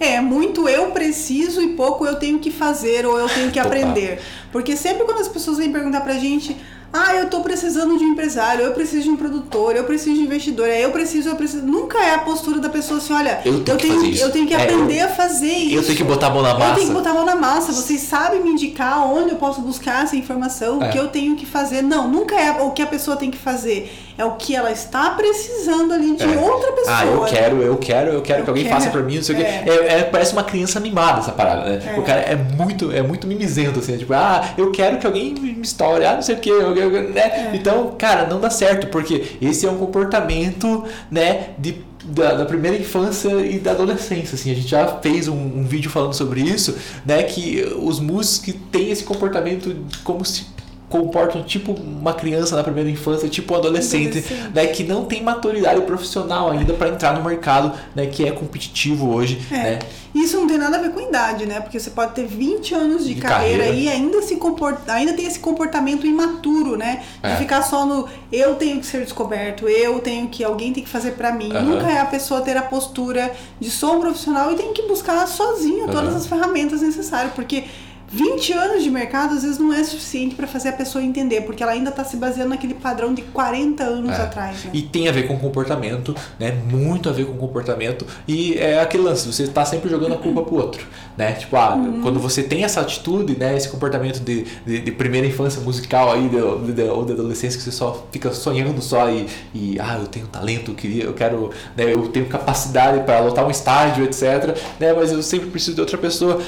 É, 0.00 0.20
muito 0.20 0.68
eu 0.68 0.90
preciso 0.90 1.60
e 1.60 1.68
pouco 1.68 2.06
eu 2.06 2.16
tenho 2.16 2.38
que 2.38 2.50
fazer 2.50 3.04
ou 3.04 3.18
eu 3.18 3.28
tenho 3.28 3.50
que 3.50 3.58
aprender. 3.58 4.20
Porque 4.52 4.76
sempre 4.76 5.04
quando 5.04 5.20
as 5.20 5.28
pessoas 5.28 5.58
vêm 5.58 5.72
perguntar 5.72 6.00
pra 6.02 6.14
gente, 6.14 6.56
ah, 6.92 7.14
eu 7.14 7.28
tô 7.28 7.40
precisando 7.40 7.98
de 7.98 8.04
um 8.04 8.12
empresário, 8.12 8.64
eu 8.64 8.72
preciso 8.72 9.02
de 9.02 9.10
um 9.10 9.16
produtor, 9.16 9.76
eu 9.76 9.84
preciso 9.84 10.14
de 10.14 10.20
um 10.22 10.24
investidor, 10.24 10.68
é, 10.68 10.84
eu 10.84 10.90
preciso, 10.90 11.28
eu 11.28 11.36
preciso. 11.36 11.66
Nunca 11.66 11.98
é 11.98 12.14
a 12.14 12.18
postura 12.20 12.58
da 12.60 12.70
pessoa 12.70 12.98
assim, 12.98 13.12
olha, 13.12 13.42
eu 13.44 13.62
tenho, 13.62 13.74
eu 13.74 13.76
tenho, 13.76 14.00
que, 14.00 14.18
eu 14.20 14.32
tenho 14.32 14.46
que 14.46 14.54
aprender 14.54 14.94
é, 14.94 15.02
eu, 15.02 15.06
a 15.06 15.08
fazer 15.08 15.52
isso. 15.52 15.76
Eu 15.76 15.84
tenho 15.84 15.96
que 15.98 16.04
botar 16.04 16.28
a 16.28 16.30
mão 16.30 16.42
na 16.42 16.54
massa. 16.54 16.70
Eu 16.70 16.74
tenho 16.76 16.88
que 16.88 16.94
botar 16.94 17.10
a 17.10 17.14
mão 17.14 17.26
na 17.26 17.36
massa. 17.36 17.72
Vocês 17.72 18.00
sabem 18.00 18.42
me 18.42 18.50
indicar 18.50 19.06
onde 19.06 19.32
eu 19.32 19.36
posso 19.36 19.60
buscar 19.60 20.04
essa 20.04 20.16
informação, 20.16 20.82
é. 20.82 20.88
o 20.88 20.92
que 20.92 20.98
eu 20.98 21.08
tenho 21.08 21.36
que 21.36 21.44
fazer. 21.44 21.82
Não, 21.82 22.08
nunca 22.08 22.40
é 22.40 22.62
o 22.62 22.70
que 22.70 22.80
a 22.80 22.86
pessoa 22.86 23.18
tem 23.18 23.30
que 23.30 23.38
fazer. 23.38 23.92
É 24.18 24.24
o 24.24 24.32
que 24.32 24.52
ela 24.54 24.72
está 24.72 25.10
precisando 25.10 25.94
ali 25.94 26.16
de 26.16 26.24
é. 26.24 26.38
outra 26.38 26.72
pessoa. 26.72 26.96
Ah, 26.98 27.06
eu 27.06 27.24
quero, 27.24 27.62
eu 27.62 27.76
quero, 27.76 28.10
eu 28.10 28.20
quero 28.20 28.40
eu 28.40 28.44
que 28.44 28.50
alguém 28.50 28.64
quero. 28.64 28.74
faça 28.74 28.90
por 28.90 29.04
mim, 29.04 29.14
não 29.14 29.22
sei 29.22 29.36
o 29.36 29.40
é. 29.40 30.00
é, 30.00 30.02
parece 30.02 30.32
uma 30.32 30.42
criança 30.42 30.76
animada 30.76 31.20
essa 31.20 31.30
parada, 31.30 31.70
né? 31.70 31.94
O 31.96 32.02
cara 32.02 32.22
é 32.22 32.34
muito, 32.34 32.90
é 32.90 33.00
muito 33.00 33.28
mimizento, 33.28 33.78
assim, 33.78 33.96
tipo, 33.96 34.12
ah, 34.12 34.54
eu 34.58 34.72
quero 34.72 34.98
que 34.98 35.06
alguém 35.06 35.34
me 35.34 35.60
estoure, 35.62 36.04
ah, 36.04 36.14
não 36.14 36.22
sei 36.22 36.34
o 36.34 36.38
que, 36.38 36.50
né? 36.50 37.52
Então, 37.54 37.94
cara, 37.96 38.26
não 38.26 38.40
dá 38.40 38.50
certo, 38.50 38.88
porque 38.88 39.36
esse 39.40 39.64
é 39.64 39.70
um 39.70 39.78
comportamento, 39.78 40.82
né, 41.08 41.50
de 41.56 41.86
da, 42.04 42.34
da, 42.34 42.44
primeira 42.44 42.76
infância 42.76 43.28
e 43.44 43.58
da 43.58 43.72
adolescência. 43.72 44.34
Assim, 44.34 44.50
a 44.50 44.54
gente 44.54 44.68
já 44.68 44.86
fez 44.98 45.28
um, 45.28 45.34
um, 45.34 45.64
vídeo 45.64 45.90
falando 45.90 46.14
sobre 46.14 46.40
isso, 46.40 46.76
né? 47.04 47.22
Que 47.22 47.62
os 47.76 48.00
músicos 48.00 48.38
que 48.38 48.52
têm 48.52 48.90
esse 48.90 49.04
comportamento 49.04 49.76
como 50.04 50.24
se 50.24 50.46
comportam 50.88 51.42
tipo 51.42 51.72
uma 51.72 52.14
criança 52.14 52.56
na 52.56 52.62
primeira 52.62 52.88
infância, 52.88 53.28
tipo 53.28 53.54
um 53.54 53.56
adolescente, 53.56 54.18
adolescente. 54.18 54.50
Né, 54.54 54.66
que 54.66 54.84
não 54.84 55.04
tem 55.04 55.22
maturidade 55.22 55.80
profissional 55.82 56.50
ainda 56.50 56.72
para 56.72 56.88
entrar 56.88 57.14
no 57.14 57.22
mercado, 57.22 57.72
né, 57.94 58.06
que 58.06 58.26
é 58.26 58.30
competitivo 58.30 59.12
hoje, 59.12 59.40
é. 59.50 59.54
né? 59.54 59.78
Isso 60.14 60.38
não 60.38 60.46
tem 60.46 60.58
nada 60.58 60.78
a 60.78 60.80
ver 60.80 60.90
com 60.90 61.00
idade, 61.00 61.46
né? 61.46 61.60
Porque 61.60 61.78
você 61.78 61.90
pode 61.90 62.14
ter 62.14 62.26
20 62.26 62.74
anos 62.74 63.06
de, 63.06 63.14
de 63.14 63.20
carreira, 63.20 63.64
carreira, 63.64 63.78
e 63.78 63.88
ainda 63.88 64.22
se 64.22 64.36
comporta, 64.36 64.92
ainda 64.92 65.12
tem 65.12 65.26
esse 65.26 65.38
comportamento 65.38 66.06
imaturo, 66.06 66.76
né? 66.76 67.02
De 67.22 67.30
é. 67.30 67.36
ficar 67.36 67.62
só 67.62 67.84
no 67.84 68.08
eu 68.32 68.54
tenho 68.56 68.80
que 68.80 68.86
ser 68.86 69.02
descoberto, 69.02 69.68
eu 69.68 69.98
tenho 70.00 70.28
que 70.28 70.42
alguém 70.42 70.72
tem 70.72 70.82
que 70.82 70.88
fazer 70.88 71.12
para 71.12 71.30
mim. 71.30 71.52
Uhum. 71.52 71.62
Nunca 71.62 71.90
é 71.90 72.00
a 72.00 72.06
pessoa 72.06 72.40
ter 72.40 72.56
a 72.56 72.62
postura 72.62 73.32
de 73.60 73.70
sou 73.70 73.96
um 73.96 74.00
profissional 74.00 74.50
e 74.50 74.56
tem 74.56 74.72
que 74.72 74.82
buscar 74.82 75.26
sozinho 75.28 75.84
uhum. 75.84 75.92
todas 75.92 76.16
as 76.16 76.26
ferramentas 76.26 76.80
necessárias, 76.80 77.32
porque 77.34 77.64
20 78.10 78.52
anos 78.52 78.82
de 78.82 78.90
mercado 78.90 79.34
às 79.34 79.42
vezes 79.42 79.58
não 79.58 79.72
é 79.72 79.84
suficiente 79.84 80.34
para 80.34 80.46
fazer 80.46 80.70
a 80.70 80.72
pessoa 80.72 81.04
entender, 81.04 81.42
porque 81.42 81.62
ela 81.62 81.72
ainda 81.72 81.90
está 81.90 82.04
se 82.04 82.16
baseando 82.16 82.50
naquele 82.50 82.74
padrão 82.74 83.12
de 83.12 83.22
40 83.22 83.84
anos 83.84 84.10
é. 84.10 84.22
atrás. 84.22 84.64
Né? 84.64 84.70
E 84.72 84.82
tem 84.82 85.08
a 85.08 85.12
ver 85.12 85.26
com 85.26 85.38
comportamento, 85.38 86.14
né? 86.38 86.52
Muito 86.70 87.08
a 87.08 87.12
ver 87.12 87.26
com 87.26 87.36
comportamento. 87.36 88.06
E 88.26 88.54
é 88.54 88.80
aquele 88.80 89.02
lance, 89.02 89.30
você 89.30 89.44
está 89.44 89.64
sempre 89.64 89.90
jogando 89.90 90.14
a 90.14 90.16
culpa 90.16 90.42
pro 90.42 90.56
outro, 90.56 90.86
né? 91.16 91.32
Tipo, 91.32 91.56
ah, 91.56 91.74
uhum. 91.74 92.00
quando 92.00 92.18
você 92.18 92.42
tem 92.42 92.64
essa 92.64 92.80
atitude, 92.80 93.36
né? 93.38 93.56
Esse 93.56 93.68
comportamento 93.68 94.20
de, 94.20 94.46
de, 94.64 94.80
de 94.80 94.92
primeira 94.92 95.26
infância 95.26 95.60
musical 95.60 96.12
aí, 96.12 96.28
de, 96.28 96.72
de, 96.72 96.82
ou 96.84 97.04
de 97.04 97.12
adolescência, 97.12 97.58
que 97.58 97.64
você 97.64 97.72
só 97.72 98.06
fica 98.10 98.32
sonhando 98.32 98.80
só 98.80 99.10
e, 99.10 99.26
e 99.54 99.78
ah, 99.78 99.98
eu 100.00 100.06
tenho 100.06 100.26
talento, 100.26 100.70
eu, 100.70 100.74
queria, 100.74 101.04
eu 101.04 101.12
quero, 101.12 101.50
né? 101.76 101.92
Eu 101.92 102.08
tenho 102.08 102.26
capacidade 102.26 103.04
para 103.04 103.20
lotar 103.20 103.46
um 103.46 103.50
estádio, 103.50 104.04
etc. 104.04 104.56
Né? 104.80 104.94
Mas 104.94 105.12
eu 105.12 105.22
sempre 105.22 105.50
preciso 105.50 105.74
de 105.74 105.80
outra 105.82 105.98
pessoa. 105.98 106.40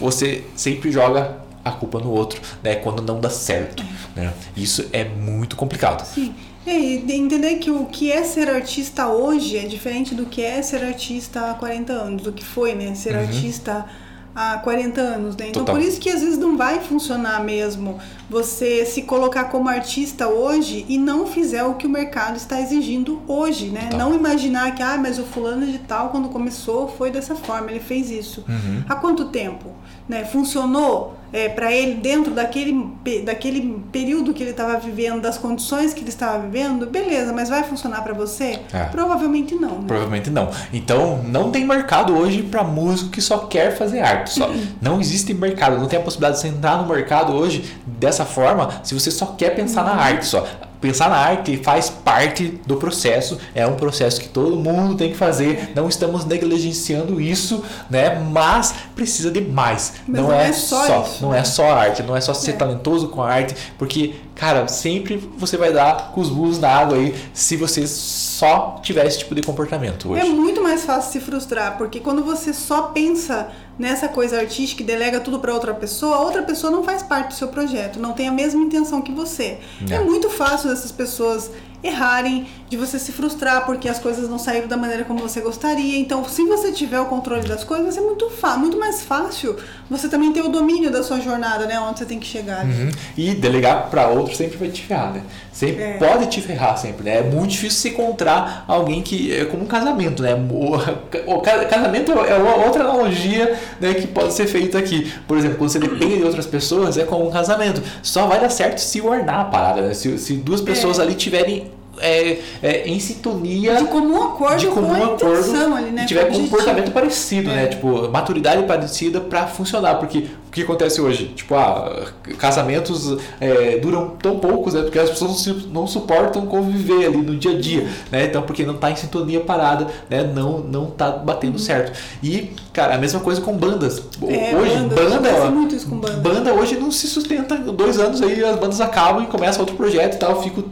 Você 0.00 0.44
sempre 0.56 0.90
joga 0.90 1.01
joga 1.02 1.42
a 1.64 1.70
culpa 1.70 1.98
no 1.98 2.10
outro, 2.10 2.40
né? 2.62 2.76
Quando 2.76 3.02
não 3.02 3.20
dá 3.20 3.30
certo, 3.30 3.84
né? 4.14 4.32
Isso 4.56 4.88
é 4.92 5.04
muito 5.04 5.56
complicado. 5.56 6.04
Sim. 6.04 6.34
É, 6.64 6.78
e 6.78 7.12
entender 7.12 7.56
que 7.56 7.70
o 7.70 7.86
que 7.86 8.12
é 8.12 8.22
ser 8.22 8.48
artista 8.48 9.08
hoje 9.08 9.58
é 9.58 9.66
diferente 9.66 10.14
do 10.14 10.26
que 10.26 10.42
é 10.42 10.62
ser 10.62 10.84
artista 10.84 11.50
há 11.50 11.54
40 11.54 11.92
anos, 11.92 12.22
do 12.22 12.32
que 12.32 12.44
foi, 12.44 12.74
né? 12.74 12.94
Ser 12.94 13.14
uhum. 13.14 13.22
artista 13.22 13.84
há 14.34 14.58
40 14.58 15.00
anos, 15.00 15.36
né? 15.36 15.48
Então 15.48 15.64
Total. 15.64 15.76
por 15.76 15.84
isso 15.84 16.00
que 16.00 16.10
às 16.10 16.20
vezes 16.20 16.38
não 16.38 16.56
vai 16.56 16.80
funcionar 16.80 17.42
mesmo 17.44 17.98
você 18.28 18.84
se 18.86 19.02
colocar 19.02 19.44
como 19.44 19.68
artista 19.68 20.28
hoje 20.28 20.86
e 20.88 20.96
não 20.96 21.26
fizer 21.26 21.64
o 21.64 21.74
que 21.74 21.86
o 21.86 21.90
mercado 21.90 22.36
está 22.36 22.60
exigindo 22.60 23.20
hoje, 23.26 23.68
né? 23.68 23.88
Total. 23.90 23.98
Não 23.98 24.14
imaginar 24.16 24.74
que, 24.74 24.82
ah, 24.82 24.96
mas 24.96 25.18
o 25.18 25.24
fulano 25.24 25.66
de 25.66 25.78
tal 25.78 26.08
quando 26.08 26.28
começou 26.28 26.88
foi 26.88 27.10
dessa 27.10 27.34
forma, 27.34 27.70
ele 27.70 27.80
fez 27.80 28.10
isso. 28.10 28.44
Uhum. 28.48 28.82
Há 28.88 28.94
quanto 28.94 29.26
tempo? 29.26 29.70
Né? 30.08 30.24
Funcionou 30.24 31.16
é, 31.32 31.48
para 31.48 31.72
ele 31.72 31.94
dentro 31.94 32.32
daquele, 32.32 32.88
daquele 33.24 33.82
período 33.90 34.34
que 34.34 34.42
ele 34.42 34.50
estava 34.50 34.78
vivendo, 34.78 35.20
das 35.20 35.38
condições 35.38 35.94
que 35.94 36.00
ele 36.00 36.10
estava 36.10 36.38
vivendo? 36.40 36.86
Beleza, 36.86 37.32
mas 37.32 37.48
vai 37.48 37.62
funcionar 37.62 38.02
para 38.02 38.12
você? 38.12 38.58
É. 38.72 38.84
Provavelmente 38.84 39.54
não. 39.54 39.78
Né? 39.78 39.84
Provavelmente 39.86 40.30
não. 40.30 40.50
Então, 40.72 41.22
não 41.24 41.50
tem 41.50 41.64
mercado 41.64 42.14
hoje 42.16 42.42
para 42.42 42.62
músico 42.62 43.10
que 43.10 43.20
só 43.20 43.38
quer 43.38 43.76
fazer 43.76 44.00
arte. 44.00 44.30
Só. 44.34 44.48
Uhum. 44.48 44.66
Não 44.80 45.00
existe 45.00 45.32
mercado. 45.34 45.78
Não 45.78 45.86
tem 45.88 45.98
a 45.98 46.02
possibilidade 46.02 46.36
de 46.36 46.42
você 46.42 46.48
entrar 46.48 46.76
no 46.76 46.86
mercado 46.86 47.32
hoje 47.32 47.64
dessa 47.86 48.24
forma 48.24 48.68
se 48.82 48.94
você 48.94 49.10
só 49.10 49.26
quer 49.26 49.50
pensar 49.54 49.82
Uhum. 49.84 49.96
na 49.96 50.02
arte 50.02 50.26
só. 50.26 50.46
Pensar 50.82 51.08
na 51.08 51.16
arte 51.16 51.56
faz 51.58 51.88
parte 51.88 52.60
do 52.66 52.76
processo, 52.76 53.38
é 53.54 53.66
um 53.66 53.76
processo 53.76 54.20
que 54.20 54.28
todo 54.28 54.56
mundo 54.56 54.96
tem 54.96 55.12
que 55.12 55.16
fazer. 55.16 55.70
Não 55.74 55.88
estamos 55.88 56.24
negligenciando 56.26 57.20
isso, 57.20 57.64
né? 57.88 58.18
Mas 58.18 58.74
precisa 58.94 59.30
de 59.30 59.40
mais. 59.40 59.94
Mas 60.06 60.20
não, 60.20 60.28
não 60.28 60.34
é, 60.34 60.48
é 60.48 60.52
só 60.52 60.86
só, 60.86 61.02
isso, 61.02 61.22
não 61.22 61.30
né? 61.30 61.38
é 61.38 61.44
só 61.44 61.70
arte, 61.72 62.02
não 62.02 62.16
é 62.16 62.20
só 62.20 62.34
ser 62.34 62.50
É. 62.50 62.54
talentoso 62.54 63.08
com 63.08 63.22
a 63.22 63.30
arte, 63.32 63.54
porque, 63.78 64.16
cara, 64.34 64.68
sempre 64.68 65.16
você 65.36 65.56
vai 65.56 65.72
dar 65.72 66.12
com 66.12 66.20
os 66.20 66.28
burros 66.28 66.58
na 66.58 66.68
água 66.68 66.96
aí 66.96 67.14
se 67.32 67.56
você 67.56 67.86
só 67.86 68.80
tiver 68.82 69.06
esse 69.06 69.20
tipo 69.20 69.34
de 69.34 69.42
comportamento 69.42 70.10
hoje. 70.10 70.20
É 70.20 70.24
muito 70.24 70.62
mais 70.62 70.84
fácil 70.84 71.12
se 71.12 71.20
frustrar, 71.20 71.78
porque 71.78 72.00
quando 72.00 72.24
você 72.24 72.52
só 72.52 72.82
pensa 72.82 73.50
nessa 73.78 74.08
coisa 74.08 74.38
artística 74.38 74.82
e 74.82 74.86
delega 74.86 75.20
tudo 75.20 75.38
para 75.38 75.52
outra 75.52 75.74
pessoa, 75.74 76.16
a 76.16 76.20
outra 76.20 76.42
pessoa 76.42 76.70
não 76.70 76.82
faz 76.82 77.02
parte 77.02 77.28
do 77.28 77.34
seu 77.34 77.48
projeto, 77.48 77.98
não 77.98 78.12
tem 78.12 78.28
a 78.28 78.32
mesma 78.32 78.62
intenção 78.62 79.00
que 79.00 79.12
você. 79.12 79.58
É. 79.90 79.94
É, 79.94 80.00
muito 80.00 80.28
fácil 80.28 80.70
dessas 80.70 80.92
pessoas 80.92 81.50
errarem, 81.82 82.46
de 82.72 82.76
você 82.78 82.98
se 82.98 83.12
frustrar 83.12 83.66
porque 83.66 83.86
as 83.86 83.98
coisas 83.98 84.30
não 84.30 84.38
saíram 84.38 84.66
da 84.66 84.78
maneira 84.78 85.04
como 85.04 85.20
você 85.20 85.42
gostaria. 85.42 85.98
Então, 85.98 86.24
se 86.24 86.42
você 86.46 86.72
tiver 86.72 86.98
o 87.00 87.04
controle 87.04 87.46
das 87.46 87.62
coisas, 87.64 87.84
vai 87.84 87.92
ser 87.94 88.00
muito, 88.00 88.32
muito 88.58 88.78
mais 88.78 89.02
fácil 89.02 89.54
você 89.90 90.08
também 90.08 90.32
ter 90.32 90.40
o 90.40 90.48
domínio 90.48 90.90
da 90.90 91.02
sua 91.02 91.20
jornada, 91.20 91.66
né? 91.66 91.78
Onde 91.78 91.98
você 91.98 92.06
tem 92.06 92.18
que 92.18 92.26
chegar. 92.26 92.64
Uhum. 92.64 92.90
E 93.14 93.34
delegar 93.34 93.90
para 93.90 94.08
outro 94.08 94.34
sempre 94.34 94.56
vai 94.56 94.70
te 94.70 94.80
ferrar, 94.80 95.12
né? 95.12 95.22
Sempre 95.52 95.82
É. 95.82 95.92
pode 95.98 96.26
te 96.28 96.40
ferrar 96.40 96.78
sempre, 96.78 97.04
né? 97.04 97.18
É 97.18 97.22
muito 97.22 97.50
difícil 97.50 97.78
se 97.78 97.88
encontrar 97.90 98.64
alguém 98.66 99.02
que 99.02 99.36
é 99.36 99.44
como 99.44 99.64
um 99.64 99.66
casamento, 99.66 100.22
né? 100.22 100.32
O, 100.34 100.76
o 101.36 101.40
ca- 101.42 101.66
casamento 101.66 102.10
é 102.12 102.34
uma 102.36 102.56
outra 102.64 102.84
analogia 102.84 103.54
né, 103.78 103.92
que 103.92 104.06
pode 104.06 104.32
ser 104.32 104.46
feita 104.46 104.78
aqui. 104.78 105.12
Por 105.28 105.36
exemplo, 105.36 105.58
quando 105.58 105.68
você 105.68 105.78
depende 105.78 106.16
de 106.16 106.24
outras 106.24 106.46
pessoas, 106.46 106.96
é 106.96 107.04
como 107.04 107.28
um 107.28 107.30
casamento. 107.30 107.82
Só 108.02 108.26
vai 108.26 108.40
dar 108.40 108.48
certo 108.48 108.78
se 108.78 108.98
ornar 109.02 109.40
a 109.40 109.44
parada, 109.44 109.82
né? 109.82 109.92
Se, 109.92 110.16
se 110.16 110.32
duas 110.36 110.62
pessoas 110.62 110.98
É. 110.98 111.02
ali 111.02 111.14
tiverem 111.14 111.70
é, 112.02 112.38
é, 112.62 112.88
em 112.88 112.98
sintonia 112.98 113.76
De 113.76 113.84
comum 113.84 114.22
acordo 114.22 114.58
de 114.58 114.66
comum 114.66 114.94
com 114.94 115.04
acordo 115.04 115.74
ali, 115.74 115.90
né? 115.90 116.02
e 116.02 116.06
tiver 116.06 116.26
com 116.26 116.34
comportamento 116.34 116.90
parecido, 116.90 117.48
né? 117.48 117.64
É. 117.64 117.66
Tipo, 117.68 118.08
maturidade 118.10 118.64
parecida 118.64 119.20
pra 119.20 119.46
funcionar. 119.46 119.94
Porque 119.96 120.26
que 120.52 120.62
acontece 120.62 121.00
hoje? 121.00 121.28
Tipo, 121.34 121.54
ah, 121.54 122.06
casamentos 122.38 123.16
é, 123.40 123.78
duram 123.78 124.10
tão 124.22 124.38
poucos, 124.38 124.74
né? 124.74 124.82
Porque 124.82 124.98
as 124.98 125.10
pessoas 125.10 125.46
não, 125.46 125.54
não 125.82 125.86
suportam 125.86 126.46
conviver 126.46 127.06
ali 127.06 127.18
no 127.18 127.36
dia 127.36 127.52
a 127.52 127.58
dia, 127.58 127.86
né? 128.10 128.24
Então, 128.26 128.42
porque 128.42 128.64
não 128.64 128.74
tá 128.74 128.90
em 128.90 128.96
sintonia 128.96 129.40
parada, 129.40 129.86
né? 130.10 130.22
Não, 130.22 130.58
não 130.58 130.86
tá 130.86 131.10
batendo 131.10 131.58
certo. 131.58 131.98
E, 132.22 132.50
cara, 132.72 132.94
a 132.94 132.98
mesma 132.98 133.20
coisa 133.20 133.40
com 133.40 133.56
bandas. 133.56 134.02
Uhum. 134.20 134.30
É, 134.30 134.54
hoje, 134.54 134.76
banda, 134.76 135.20
banda, 135.20 135.50
muito 135.50 135.74
isso 135.74 135.88
com 135.88 135.96
banda. 135.96 136.52
hoje 136.52 136.76
não 136.76 136.90
se 136.90 137.08
sustenta. 137.08 137.56
Dois 137.56 137.98
anos 137.98 138.20
aí 138.20 138.44
as 138.44 138.56
bandas 138.56 138.80
acabam 138.80 139.24
e 139.24 139.26
começa 139.26 139.58
outro 139.60 139.74
projeto 139.76 140.14
e 140.14 140.18
tal. 140.18 140.32
Eu 140.32 140.42
Fico, 140.42 140.64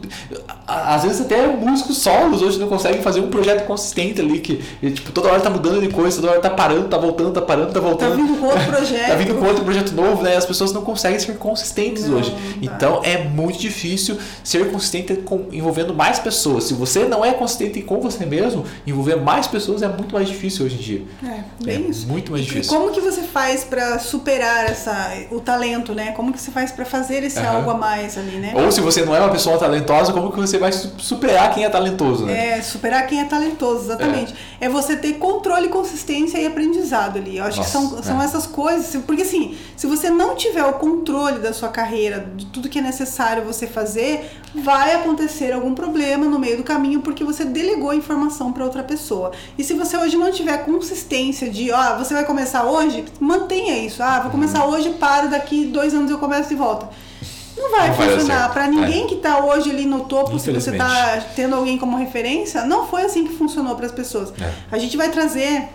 às 0.67 1.03
vezes 1.03 1.21
até 1.21 1.47
músicos 1.47 1.97
solos 1.97 2.41
hoje 2.41 2.59
não 2.59 2.67
conseguem 2.67 3.01
fazer 3.01 3.19
um 3.21 3.29
projeto 3.29 3.65
consistente 3.65 4.19
ali, 4.21 4.39
que 4.39 4.61
tipo, 4.91 5.11
toda 5.11 5.29
hora 5.29 5.39
tá 5.39 5.49
mudando 5.49 5.79
de 5.81 5.87
coisa, 5.89 6.19
toda 6.19 6.33
hora 6.33 6.41
tá 6.41 6.49
parando, 6.49 6.87
tá 6.87 6.97
voltando, 6.97 7.31
tá 7.31 7.41
parando, 7.41 7.67
tá 7.67 7.79
Tá 7.81 7.87
voltando. 7.87 8.15
vindo 8.15 8.37
com 8.39 8.45
outro 8.47 8.65
projeto. 8.65 9.07
Tá 9.11 9.15
vindo 9.15 9.35
com 9.35 9.45
outro 9.45 9.63
projeto 9.63 9.70
novo, 9.93 10.23
né? 10.23 10.35
As 10.35 10.45
pessoas 10.45 10.71
não 10.73 10.81
conseguem 10.83 11.19
ser 11.19 11.37
consistentes 11.37 12.05
Não, 12.07 12.17
hoje. 12.17 12.31
não. 12.31 12.63
Então 12.63 13.01
é 13.03 13.23
muito 13.23 13.59
difícil 13.59 14.17
ser 14.43 14.71
consistente 14.71 15.13
com, 15.17 15.45
envolvendo 15.51 15.93
mais 15.93 16.19
pessoas. 16.19 16.65
Se 16.65 16.73
você 16.73 17.05
não 17.05 17.23
é 17.23 17.33
consistente 17.33 17.81
com 17.81 17.99
você 17.99 18.25
mesmo, 18.25 18.65
envolver 18.85 19.15
mais 19.17 19.47
pessoas 19.47 19.81
é 19.81 19.87
muito 19.87 20.13
mais 20.13 20.27
difícil 20.27 20.65
hoje 20.65 20.75
em 20.75 20.79
dia. 20.79 21.01
É, 21.23 21.43
bem 21.63 21.85
é 21.85 21.89
isso. 21.89 22.07
muito 22.07 22.31
mais 22.31 22.43
E 22.43 22.47
difícil. 22.47 22.71
como 22.77 22.91
que 22.91 22.99
você 23.01 23.21
faz 23.21 23.63
pra 23.63 23.99
superar 23.99 24.65
essa, 24.65 25.11
o 25.31 25.39
talento, 25.39 25.93
né? 25.93 26.11
Como 26.11 26.31
que 26.33 26.39
você 26.39 26.51
faz 26.51 26.71
pra 26.71 26.85
fazer 26.85 27.23
esse 27.23 27.39
Aham. 27.39 27.57
algo 27.57 27.69
a 27.71 27.73
mais 27.77 28.17
ali, 28.17 28.37
né? 28.37 28.53
Ou 28.55 28.71
se 28.71 28.81
você 28.81 29.03
não 29.05 29.15
é 29.15 29.19
uma 29.19 29.29
pessoa 29.31 29.57
talentosa, 29.57 30.11
como 30.13 30.31
que 30.31 30.39
você 30.39 30.57
vai 30.57 30.71
su- 30.71 30.91
superar 30.97 31.53
quem 31.53 31.63
é 31.65 31.69
talentoso, 31.69 32.25
né? 32.25 32.57
É, 32.57 32.61
superar 32.61 33.05
quem 33.07 33.19
é 33.21 33.25
talentoso, 33.25 33.85
exatamente. 33.85 34.33
É, 34.59 34.67
você 34.69 34.95
ter 34.95 35.13
controle, 35.13 35.69
consistência 35.69 36.37
e 36.37 36.45
aprendizado 36.45 37.17
ali. 37.17 37.37
Eu 37.37 37.43
acho 37.45 37.57
Nossa, 37.57 37.69
que 37.79 37.85
são, 37.87 38.03
são 38.03 38.21
é. 38.21 38.25
essas 38.25 38.45
coisas. 38.47 38.95
Porque 39.05 39.21
assim, 39.23 39.55
se 39.75 39.87
você 39.87 40.09
não 40.09 40.35
tiver 40.35 40.63
o 40.65 40.73
controle 40.73 41.39
da 41.39 41.53
sua 41.53 41.69
carreira, 41.69 42.25
de 42.35 42.45
tudo 42.47 42.69
que 42.69 42.79
é 42.79 42.81
necessário 42.81 43.43
você 43.43 43.67
fazer, 43.67 44.29
vai 44.55 44.95
acontecer 44.95 45.51
algum 45.53 45.73
problema 45.73 46.25
no 46.25 46.37
meio 46.39 46.57
do 46.57 46.63
caminho 46.63 47.01
porque 47.01 47.23
você 47.23 47.45
delegou 47.45 47.89
a 47.89 47.95
informação 47.95 48.51
para 48.51 48.63
outra 48.63 48.83
pessoa. 48.83 49.31
E 49.57 49.63
se 49.63 49.73
você 49.73 49.95
hoje 49.97 50.17
não 50.17 50.31
tiver 50.31 50.57
consistência 50.65 51.49
de, 51.49 51.71
ó, 51.71 51.97
você 51.97 52.13
vai 52.13 52.25
começar 52.25 52.63
hoje, 52.65 53.05
mantenha 53.19 53.77
isso. 53.77 54.01
Ah, 54.03 54.19
vou 54.21 54.31
começar 54.31 54.65
Uhum. 54.65 54.73
hoje, 54.73 54.89
paro, 54.91 55.29
daqui 55.29 55.65
dois 55.65 55.93
anos 55.93 56.11
eu 56.11 56.17
começo 56.17 56.49
de 56.49 56.55
volta. 56.55 56.89
Não 57.57 57.69
vai 57.69 57.89
Não 57.89 57.95
funcionar. 57.95 58.51
Para 58.51 58.67
ninguém 58.67 59.05
que 59.07 59.17
tá 59.17 59.43
hoje 59.45 59.69
ali 59.69 59.85
no 59.85 60.01
topo, 60.05 60.39
se 60.39 60.51
você 60.51 60.71
Infelizmente. 60.71 60.77
tá 60.79 61.21
tendo 61.35 61.55
alguém 61.55 61.77
como 61.77 61.95
referência, 61.97 62.65
não 62.65 62.87
foi 62.87 63.03
assim 63.03 63.25
que 63.27 63.33
funcionou 63.35 63.75
para 63.75 63.85
as 63.85 63.91
pessoas. 63.91 64.33
É. 64.41 64.51
A 64.71 64.77
gente 64.79 64.97
vai 64.97 65.09
trazer 65.09 65.67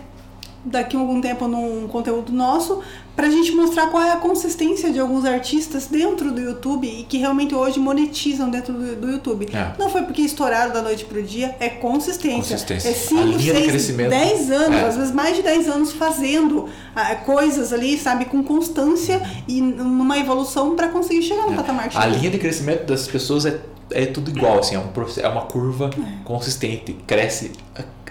daqui 0.67 0.95
a 0.95 0.99
algum 0.99 1.19
tempo 1.21 1.47
num 1.47 1.87
conteúdo 1.87 2.31
nosso 2.31 2.81
pra 3.15 3.31
gente 3.31 3.51
mostrar 3.53 3.87
qual 3.87 4.03
é 4.03 4.11
a 4.11 4.17
consistência 4.17 4.91
de 4.91 4.99
alguns 4.99 5.25
artistas 5.25 5.87
dentro 5.87 6.31
do 6.31 6.39
YouTube 6.39 6.87
e 6.87 7.03
que 7.03 7.17
realmente 7.17 7.55
hoje 7.55 7.79
monetizam 7.79 8.47
dentro 8.47 8.73
do, 8.73 8.95
do 8.95 9.11
YouTube. 9.11 9.49
É. 9.51 9.73
Não 9.79 9.89
foi 9.89 10.03
porque 10.03 10.21
estouraram 10.21 10.71
da 10.71 10.83
noite 10.83 11.03
pro 11.05 11.23
dia, 11.23 11.55
é 11.59 11.67
consistência. 11.67 12.37
Consistência. 12.37 12.89
É 12.89 12.91
A 12.91 12.95
5, 12.95 13.21
linha 13.23 13.37
de 13.37 13.51
6, 13.51 13.67
crescimento. 13.67 14.09
10 14.09 14.51
anos, 14.51 14.77
É. 14.77 14.85
às 14.85 14.97
vezes 14.97 15.11
mais 15.11 15.35
de 15.35 15.41
10 15.41 15.67
anos 15.67 15.91
fazendo 15.93 16.69
ah, 16.95 17.15
coisas 17.15 17.73
ali, 17.73 17.97
sabe, 17.97 18.25
com 18.25 18.43
constância 18.43 19.19
e 19.47 19.61
numa 19.61 20.19
evolução 20.19 20.75
pra 20.75 20.87
conseguir 20.89 21.23
chegar 21.23 21.47
no 21.47 21.55
patamar 21.55 21.89
que 21.89 21.97
A 21.97 22.05
linha 22.05 22.29
de 22.29 22.37
crescimento 22.37 22.85
das 22.85 23.07
pessoas 23.07 23.47
é, 23.47 23.59
é 23.89 24.05
tudo 24.05 24.29
igual, 24.29 24.59
assim, 24.59 24.75
é, 24.75 24.79
um, 24.79 24.91
é 25.17 25.27
uma 25.27 25.41
curva 25.41 25.89
consistente, 26.23 26.95
cresce. 27.07 27.51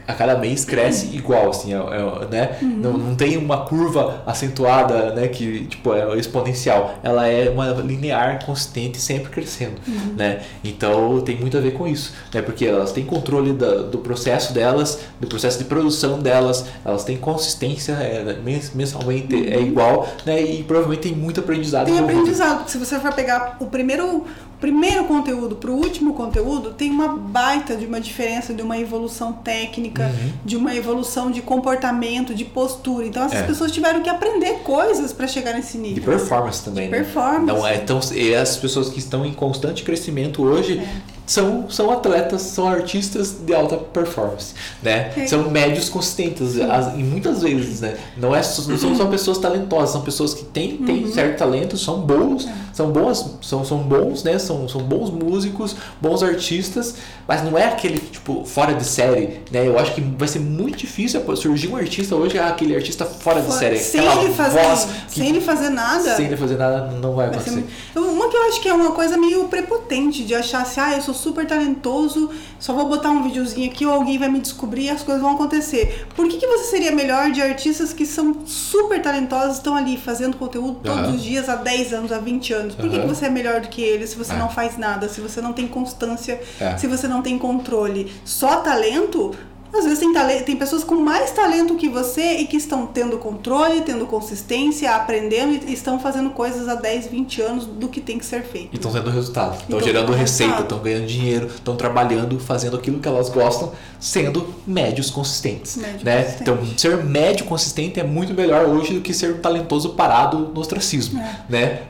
A 0.07 0.14
cada 0.14 0.37
mês 0.38 0.64
cresce 0.64 1.07
igual, 1.16 1.51
assim, 1.51 1.75
é, 1.75 1.77
é, 1.77 2.27
né? 2.31 2.59
Não, 2.62 2.92
não 2.97 3.14
tem 3.16 3.37
uma 3.37 3.64
curva 3.64 4.23
acentuada, 4.25 5.12
né? 5.14 5.29
Que 5.29 5.66
tipo 5.66 5.92
é 5.95 6.16
exponencial. 6.16 6.95
Ela 7.03 7.27
é 7.27 7.51
uma 7.51 7.66
linear, 7.73 8.45
consistente, 8.45 8.99
sempre 9.01 9.31
crescendo, 9.31 9.75
né? 10.16 10.40
Então 10.62 11.21
tem 11.21 11.37
muito 11.37 11.57
a 11.57 11.61
ver 11.61 11.73
com 11.73 11.87
isso, 11.87 12.12
né? 12.33 12.40
Porque 12.42 12.64
elas 12.66 12.92
têm 12.92 13.05
controle 13.05 13.53
da, 13.53 13.83
do 13.83 13.99
processo 13.99 14.53
delas, 14.53 15.01
do 15.21 15.27
processo 15.27 15.59
de 15.59 15.64
produção 15.64 16.19
delas, 16.21 16.64
elas 16.85 17.03
têm 17.05 17.16
consistência, 17.16 17.92
é, 17.92 18.37
mens- 18.45 18.73
mensalmente 18.75 19.35
é 19.49 19.61
igual, 19.61 20.09
né? 20.25 20.40
E 20.40 20.62
provavelmente 20.62 21.01
tem 21.03 21.12
muito 21.14 21.40
aprendizado. 21.40 21.87
Tem 21.87 21.99
aprendizado, 21.99 22.69
se 22.69 22.79
você 22.79 22.99
for 23.01 23.12
pegar 23.12 23.57
o 23.61 23.66
primeiro, 23.66 24.25
primeiro 24.61 25.05
conteúdo 25.05 25.57
pro 25.57 25.73
último 25.75 26.14
conteúdo, 26.14 26.71
tem 26.73 26.90
uma 26.90 27.09
baita 27.09 27.77
de 27.77 27.85
uma 27.87 28.01
diferença, 28.01 28.55
de 28.55 28.62
uma 28.62 28.79
evolução 28.79 29.33
técnica, 29.33 30.05
Uhum. 30.05 30.33
de 30.45 30.57
uma 30.57 30.75
evolução 30.75 31.31
de 31.31 31.42
comportamento, 31.42 32.35
de 32.35 32.45
postura. 32.45 33.07
Então 33.07 33.23
essas 33.25 33.40
É. 33.40 33.42
pessoas 33.42 33.71
tiveram 33.73 34.03
que 34.03 34.09
aprender 34.09 34.61
coisas 34.64 35.12
para 35.12 35.27
chegar 35.27 35.53
nesse 35.55 35.77
De 35.77 35.83
nível. 35.83 36.05
performance 36.05 36.62
também, 36.64 36.88
né? 36.88 36.97
performance. 36.99 37.47
Não 37.47 37.66
é 37.66 37.79
tão, 37.79 37.99
as 37.99 38.57
pessoas 38.57 38.88
que 38.88 38.99
estão 38.99 39.25
em 39.27 39.33
constante 39.33 39.83
crescimento 39.83 40.42
hoje 40.42 40.79
É. 40.79 41.16
são, 41.27 41.69
são 41.69 41.90
atletas, 41.90 42.42
são 42.42 42.69
artistas 42.69 43.33
de 43.45 43.53
alta 43.55 43.77
performance, 43.77 44.55
né? 44.83 45.11
É. 45.16 45.27
São 45.27 45.51
médios 45.51 45.88
consistentes, 45.88 46.59
as- 46.61 46.95
e 46.95 47.03
muitas 47.03 47.42
vezes, 47.42 47.81
né? 47.81 47.97
Não, 48.16 48.35
é, 48.35 48.38
não 48.38 48.79
são 48.79 48.97
só 48.97 49.05
pessoas 49.11 49.38
talentosas, 49.38 49.90
são 49.90 50.01
pessoas 50.03 50.33
que 50.35 50.45
têm, 50.45 50.77
têm 50.79 51.05
Uhum. 51.05 51.12
certo 51.12 51.38
talento, 51.38 51.77
são 51.77 52.01
bons, 52.01 52.47
É. 52.47 52.55
são 52.77 52.91
boas, 52.93 53.25
são, 53.41 53.65
são 53.65 53.79
bons, 53.79 54.23
né? 54.23 54.39
São, 54.39 54.69
são 54.69 54.83
bons 54.83 55.09
músicos, 55.11 55.75
bons 55.99 56.23
artistas, 56.23 56.97
mas 57.27 57.43
não 57.43 57.57
é 57.57 57.65
aquele 57.65 57.99
tipo 57.99 58.45
fora 58.45 58.75
de 58.75 58.85
série, 58.85 59.41
né? 59.51 59.67
Eu 59.67 59.79
acho 59.79 59.95
que 59.95 60.03
vai 60.03 60.29
ser 60.29 60.41
muito 60.41 60.77
difícil 60.77 61.23
surgir 61.37 61.69
um 61.69 61.77
artista 61.77 62.15
hoje, 62.15 62.39
ah, 62.39 62.49
aquele 62.49 62.77
artista 62.77 63.07
fora 63.07 63.41
de 63.41 63.51
série, 63.55 63.79
sem 63.79 64.05
ele 64.05 64.35
fazer, 64.35 64.61
que 65.09 65.15
sem 65.21 65.29
ele 65.31 65.41
fazer 65.41 65.71
nada. 65.71 66.15
sem 66.17 66.27
ele 66.27 66.37
fazer 66.37 66.59
nada 66.59 66.91
não 67.01 67.15
vai 67.15 67.31
Vai 67.31 67.41
ser 67.41 67.51
acontecer. 67.51 67.67
muito- 67.95 68.12
Uma 68.17 68.29
que 68.29 68.37
eu 68.37 68.43
acho 68.49 68.61
que 68.61 68.69
é 68.69 68.75
uma 68.75 68.93
coisa 68.93 69.17
meio 69.17 69.45
prepotente 69.49 70.23
de 70.25 70.35
achar 70.35 70.61
assim, 70.62 70.81
ah, 70.81 70.95
eu 70.97 71.01
sou 71.01 71.15
super 71.15 71.47
talentoso, 71.47 72.29
só 72.59 72.75
vou 72.75 72.87
botar 72.89 73.11
um 73.11 73.23
videozinho 73.23 73.71
aqui 73.71 73.87
ou 73.87 73.93
alguém 73.95 74.19
vai 74.19 74.29
me 74.29 74.39
descobrir 74.41 74.85
e 74.85 74.91
as 74.91 75.03
coisas 75.03 75.23
vão 75.23 75.33
acontecer. 75.35 76.07
Por 76.15 76.29
que, 76.29 76.37
que 76.37 76.47
você 76.47 76.65
seria 76.65 76.93
melhor 76.93 77.31
de 77.31 77.41
artistas 77.41 77.93
que 77.95 78.05
são 78.05 78.37
super 78.45 79.01
talentosos, 79.01 79.57
estão 79.57 79.75
ali 79.75 79.97
fazendo 79.97 80.37
conteúdo 80.37 80.81
todos 80.83 80.99
Aham. 80.99 81.15
os 81.15 81.23
dias 81.23 81.49
há 81.49 81.57
10 81.57 81.93
anos, 81.95 82.12
há 82.12 82.19
20 82.19 82.53
anos? 82.53 82.65
Por 82.74 82.85
que, 82.85 82.90
que 82.90 82.98
Aham. 82.98 83.07
você 83.07 83.26
é 83.26 83.31
melhor 83.31 83.61
do 83.61 83.68
que 83.68 83.83
eles 83.83 84.11
se 84.11 84.16
você 84.16 84.33
É. 84.33 84.37
não 84.37 84.48
faz 84.48 84.76
nada, 84.76 85.09
se 85.09 85.20
você 85.20 85.40
não 85.40 85.52
tem 85.52 85.66
constância, 85.68 86.40
É. 86.61 86.76
se 86.76 86.87
você 86.87 87.07
não 87.07 87.22
tem 87.22 87.38
controle? 87.38 88.12
Só 88.24 88.57
talento? 88.57 89.35
Às 89.74 89.85
vezes 89.85 89.98
tem, 89.98 90.12
tem 90.44 90.57
pessoas 90.57 90.83
com 90.83 90.94
mais 90.94 91.33
talento 91.33 91.74
que 91.74 91.88
você 91.88 92.37
e 92.38 92.46
que 92.46 92.57
estão 92.57 92.87
tendo 92.87 93.18
controle, 93.18 93.83
tendo 93.83 94.07
consistência, 94.07 94.94
aprendendo 94.94 95.52
e 95.68 95.72
estão 95.72 95.98
fazendo 95.98 96.31
coisas 96.31 96.66
há 96.68 96.76
10, 96.76 97.09
20 97.09 97.42
anos 97.42 97.66
do 97.66 97.88
que 97.88 98.00
tem 98.00 98.18
que 98.18 98.24
ser 98.24 98.42
feito. 98.42 98.70
E 98.72 98.76
estão 98.76 98.90
tendo 98.90 99.11
resultado. 99.11 99.55
Estão 99.57 99.76
Então, 99.76 99.81
gerando 99.81 100.12
receita, 100.12 100.62
estão 100.62 100.79
ganhando 100.79 101.07
dinheiro, 101.07 101.48
estão 101.48 101.76
trabalhando, 101.76 102.38
fazendo 102.38 102.76
aquilo 102.76 103.00
que 103.00 103.09
elas 103.09 103.29
gostam, 103.29 103.72
sendo 104.00 104.55
médios 104.66 105.11
consistentes. 105.11 105.76
Médio 105.76 106.05
né? 106.07 106.22
consistente. 106.22 106.42
Então, 106.42 106.79
ser 106.79 107.05
médio 107.05 107.44
consistente 107.44 108.00
é 108.00 108.05
muito 108.05 108.33
melhor 108.33 108.66
hoje 108.66 108.94
do 108.94 109.00
que 109.02 109.12
ser 109.12 109.35
um 109.35 109.38
talentoso 109.40 109.90
parado 109.90 110.38
no 110.55 110.61
ostracismo. 110.61 111.20
É. 111.20 111.37
Né? 111.50 111.83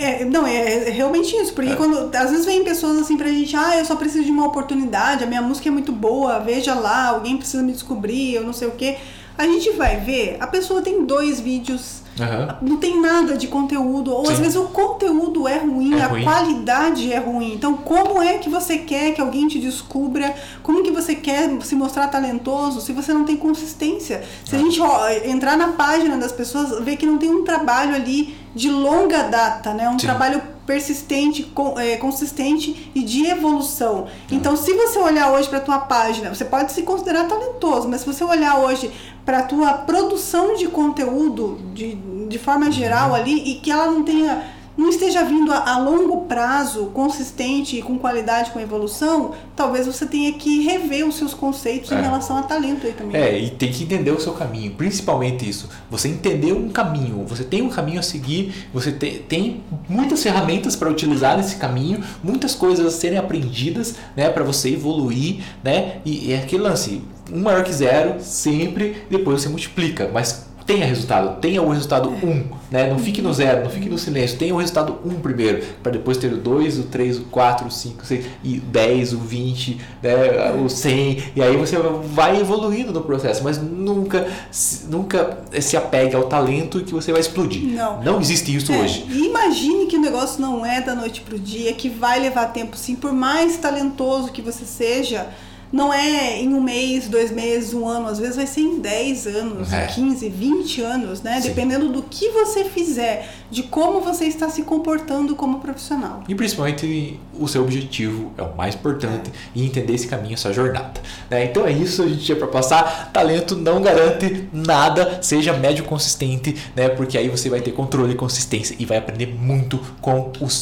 É, 0.00 0.24
não, 0.24 0.46
é, 0.46 0.88
é 0.88 0.90
realmente 0.90 1.34
isso, 1.34 1.52
porque 1.52 1.72
É. 1.72 1.74
quando 1.74 2.14
às 2.16 2.30
vezes 2.30 2.46
vem 2.46 2.62
pessoas 2.62 2.98
assim 2.98 3.16
pra 3.16 3.26
gente, 3.28 3.56
ah, 3.56 3.76
eu 3.76 3.84
só 3.84 3.96
preciso 3.96 4.24
de 4.24 4.30
uma 4.30 4.46
oportunidade, 4.46 5.24
a 5.24 5.26
minha 5.26 5.42
música 5.42 5.68
é 5.68 5.72
muito 5.72 5.90
boa, 5.90 6.38
veja 6.38 6.72
lá, 6.74 7.08
alguém 7.08 7.36
precisa 7.36 7.64
me 7.64 7.72
descobrir, 7.72 8.34
eu 8.34 8.44
não 8.44 8.52
sei 8.52 8.68
o 8.68 8.72
quê. 8.72 8.96
A 9.38 9.44
gente 9.44 9.70
vai 9.70 9.96
ver, 10.00 10.36
a 10.40 10.46
pessoa 10.48 10.82
tem 10.82 11.04
dois 11.04 11.38
vídeos, 11.38 12.02
Aham. 12.20 12.58
não 12.60 12.76
tem 12.78 13.00
nada 13.00 13.36
de 13.36 13.46
conteúdo, 13.46 14.12
ou 14.12 14.28
às 14.28 14.34
Sim. 14.36 14.42
vezes 14.42 14.56
o 14.56 14.64
conteúdo 14.64 15.46
é 15.46 15.58
ruim, 15.58 15.94
É 15.94 16.02
a 16.02 16.06
ruim. 16.08 16.24
qualidade 16.24 17.12
é 17.12 17.18
ruim. 17.18 17.54
Então, 17.54 17.74
como 17.76 18.20
é 18.20 18.38
que 18.38 18.50
você 18.50 18.78
quer 18.78 19.12
que 19.14 19.20
alguém 19.20 19.46
te 19.46 19.60
descubra? 19.60 20.34
Como 20.64 20.82
que 20.82 20.90
você 20.90 21.14
quer 21.14 21.48
se 21.62 21.76
mostrar 21.76 22.08
talentoso 22.08 22.80
se 22.80 22.92
você 22.92 23.14
não 23.14 23.24
tem 23.24 23.36
consistência? 23.36 24.24
Se 24.44 24.56
a 24.56 24.58
É. 24.58 24.62
gente 24.62 24.80
ó, 24.80 25.08
entrar 25.24 25.56
na 25.56 25.68
página 25.68 26.16
das 26.16 26.32
pessoas, 26.32 26.84
ver 26.84 26.96
que 26.96 27.06
não 27.06 27.16
tem 27.16 27.30
um 27.30 27.44
trabalho 27.44 27.94
ali 27.94 28.36
de 28.56 28.68
longa 28.68 29.22
data, 29.22 29.72
né? 29.72 29.88
Um 29.88 29.98
Sim. 30.00 30.06
trabalho 30.06 30.42
persistente, 30.68 31.44
com- 31.44 31.80
é, 31.80 31.96
consistente 31.96 32.90
e 32.94 33.02
de 33.02 33.24
evolução. 33.26 34.06
Então, 34.30 34.54
se 34.54 34.70
você 34.74 34.98
olhar 34.98 35.32
hoje 35.32 35.48
para 35.48 35.60
tua 35.60 35.78
página, 35.78 36.34
você 36.34 36.44
pode 36.44 36.72
se 36.72 36.82
considerar 36.82 37.26
talentoso, 37.26 37.88
mas 37.88 38.02
se 38.02 38.06
você 38.06 38.22
olhar 38.22 38.58
hoje 38.58 38.90
para 39.24 39.42
tua 39.44 39.72
produção 39.72 40.54
de 40.56 40.68
conteúdo 40.68 41.58
de, 41.72 41.94
de 41.94 42.38
forma 42.38 42.70
geral 42.70 43.14
ali 43.14 43.50
e 43.50 43.54
que 43.54 43.70
ela 43.70 43.86
não 43.86 44.02
tenha 44.04 44.42
não 44.78 44.88
esteja 44.88 45.24
vindo 45.24 45.52
a, 45.52 45.72
a 45.74 45.78
longo 45.78 46.22
prazo, 46.26 46.86
consistente, 46.94 47.82
com 47.82 47.98
qualidade, 47.98 48.52
com 48.52 48.60
evolução, 48.60 49.32
talvez 49.56 49.86
você 49.86 50.06
tenha 50.06 50.32
que 50.34 50.62
rever 50.62 51.06
os 51.06 51.16
seus 51.16 51.34
conceitos 51.34 51.90
É. 51.92 51.98
em 51.98 52.02
relação 52.02 52.36
a 52.38 52.42
talento 52.44 52.86
aí 52.86 52.92
também. 52.92 53.20
É, 53.20 53.36
e 53.38 53.50
tem 53.50 53.72
que 53.72 53.82
entender 53.82 54.12
o 54.12 54.20
seu 54.20 54.32
caminho, 54.34 54.70
principalmente 54.72 55.48
isso. 55.48 55.68
Você 55.90 56.08
entender 56.08 56.52
um 56.52 56.68
caminho, 56.68 57.24
você 57.26 57.42
tem 57.42 57.60
um 57.60 57.68
caminho 57.68 57.98
a 57.98 58.02
seguir, 58.02 58.68
você 58.72 58.92
te- 58.92 59.24
tem 59.28 59.62
muitas 59.88 60.22
ferramentas 60.22 60.76
para 60.76 60.88
utilizar 60.88 61.36
nesse 61.36 61.56
caminho, 61.56 62.00
muitas 62.22 62.54
coisas 62.54 62.86
a 62.86 62.90
serem 62.90 63.18
aprendidas, 63.18 63.96
né, 64.16 64.30
para 64.30 64.44
você 64.44 64.70
evoluir, 64.72 65.42
né? 65.64 65.96
E, 66.04 66.28
e 66.28 66.32
é 66.32 66.38
aquele 66.38 66.62
lance, 66.62 67.02
um 67.32 67.40
maior 67.42 67.64
que 67.64 67.72
zero, 67.72 68.16
sempre, 68.20 69.02
depois 69.10 69.42
você 69.42 69.48
multiplica, 69.48 70.08
mas 70.14 70.46
tenha 70.68 70.84
resultado, 70.84 71.40
tenha 71.40 71.62
o 71.62 71.70
resultado 71.70 72.10
1, 72.10 72.12
um, 72.28 72.44
né? 72.70 72.90
Não 72.90 72.98
fique 72.98 73.22
no 73.22 73.32
zero, 73.32 73.64
não 73.64 73.70
fique 73.70 73.88
no 73.88 73.96
silêncio, 73.98 74.36
tenha 74.38 74.54
o 74.54 74.58
resultado 74.58 74.98
1 75.02 75.08
um 75.08 75.14
primeiro, 75.18 75.64
para 75.82 75.90
depois 75.92 76.18
ter 76.18 76.30
o 76.30 76.36
2, 76.36 76.78
o 76.78 76.82
3, 76.82 77.20
o 77.20 77.22
4, 77.24 77.66
o 77.66 77.70
5, 77.70 78.02
o 78.02 78.06
6, 78.06 78.26
e 78.44 78.58
o 78.58 78.60
10, 78.60 79.14
o 79.14 79.18
20, 79.18 79.80
né? 80.02 80.52
o 80.62 80.68
100, 80.68 81.22
e 81.34 81.42
aí 81.42 81.56
você 81.56 81.76
vai 82.12 82.38
evoluindo 82.38 82.92
no 82.92 83.00
processo, 83.00 83.42
mas 83.42 83.56
nunca, 83.56 84.28
se- 84.50 84.84
nunca 84.88 85.38
se 85.58 85.74
apegue 85.74 86.14
ao 86.14 86.24
talento 86.24 86.80
que 86.84 86.92
você 86.92 87.12
vai 87.12 87.22
explodir. 87.22 87.62
Não. 87.72 88.02
Não 88.02 88.20
existe 88.20 88.54
isso 88.54 88.70
É, 88.70 88.78
hoje. 88.78 89.06
e 89.08 89.24
imagine 89.24 89.86
que 89.86 89.96
o 89.96 90.00
negócio 90.00 90.38
não 90.38 90.66
é 90.66 90.82
da 90.82 90.94
noite 90.94 91.22
pro 91.22 91.38
dia, 91.38 91.72
que 91.72 91.88
vai 91.88 92.20
levar 92.20 92.44
tempo 92.52 92.76
sim, 92.76 92.94
por 92.94 93.12
mais 93.14 93.56
talentoso 93.56 94.30
que 94.30 94.42
você 94.42 94.66
seja, 94.66 95.28
não 95.72 95.92
é 95.92 96.40
em 96.40 96.52
um 96.54 96.60
mês, 96.60 97.08
dois 97.08 97.30
meses, 97.30 97.74
um 97.74 97.86
ano, 97.86 98.06
às 98.08 98.18
vezes 98.18 98.36
vai 98.36 98.46
ser 98.46 98.60
em 98.62 98.78
10 98.80 99.26
anos, 99.26 99.72
É. 99.72 99.84
em 99.84 99.86
15, 99.88 100.28
20 100.28 100.80
anos, 100.80 101.22
né? 101.22 101.40
Sim. 101.40 101.48
Dependendo 101.48 101.88
do 101.90 102.02
que 102.02 102.28
você 102.30 102.64
fizer, 102.64 103.28
de 103.50 103.62
como 103.62 104.00
você 104.00 104.24
está 104.26 104.48
se 104.48 104.62
comportando 104.62 105.34
como 105.36 105.58
profissional. 105.60 106.22
E 106.28 106.34
principalmente 106.34 107.18
o 107.38 107.46
seu 107.46 107.62
objetivo 107.62 108.32
é 108.36 108.42
o 108.42 108.56
mais 108.56 108.74
importante 108.74 109.30
e 109.54 109.64
entender 109.64 109.94
esse 109.94 110.06
caminho, 110.08 110.34
essa 110.34 110.52
jornada. 110.52 111.00
né? 111.30 111.44
Então 111.44 111.66
é 111.66 111.72
isso, 111.72 112.02
a 112.02 112.08
gente 112.08 112.24
tinha 112.24 112.36
para 112.36 112.46
passar. 112.48 113.10
Talento 113.12 113.56
não 113.56 113.80
garante 113.82 114.48
nada, 114.52 115.18
seja 115.22 115.52
médio 115.52 115.84
consistente, 115.84 116.56
né? 116.74 116.88
Porque 116.88 117.16
aí 117.18 117.28
você 117.28 117.48
vai 117.48 117.60
ter 117.60 117.72
controle 117.72 118.12
e 118.12 118.16
consistência 118.16 118.74
e 118.78 118.84
vai 118.84 118.98
aprender 118.98 119.26
muito 119.26 119.78
com, 120.00 120.32
os, 120.40 120.52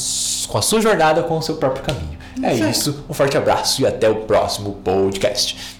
com 0.46 0.58
a 0.58 0.62
sua 0.62 0.80
jornada, 0.80 1.22
com 1.22 1.36
o 1.38 1.42
seu 1.42 1.56
próprio 1.56 1.84
caminho. 1.84 2.16
É 2.42 2.54
Isso 2.54 3.04
um 3.08 3.14
forte 3.14 3.36
abraço 3.36 3.80
e 3.80 3.86
até 3.86 4.08
o 4.08 4.16
próximo 4.26 4.72
podcast. 4.84 5.76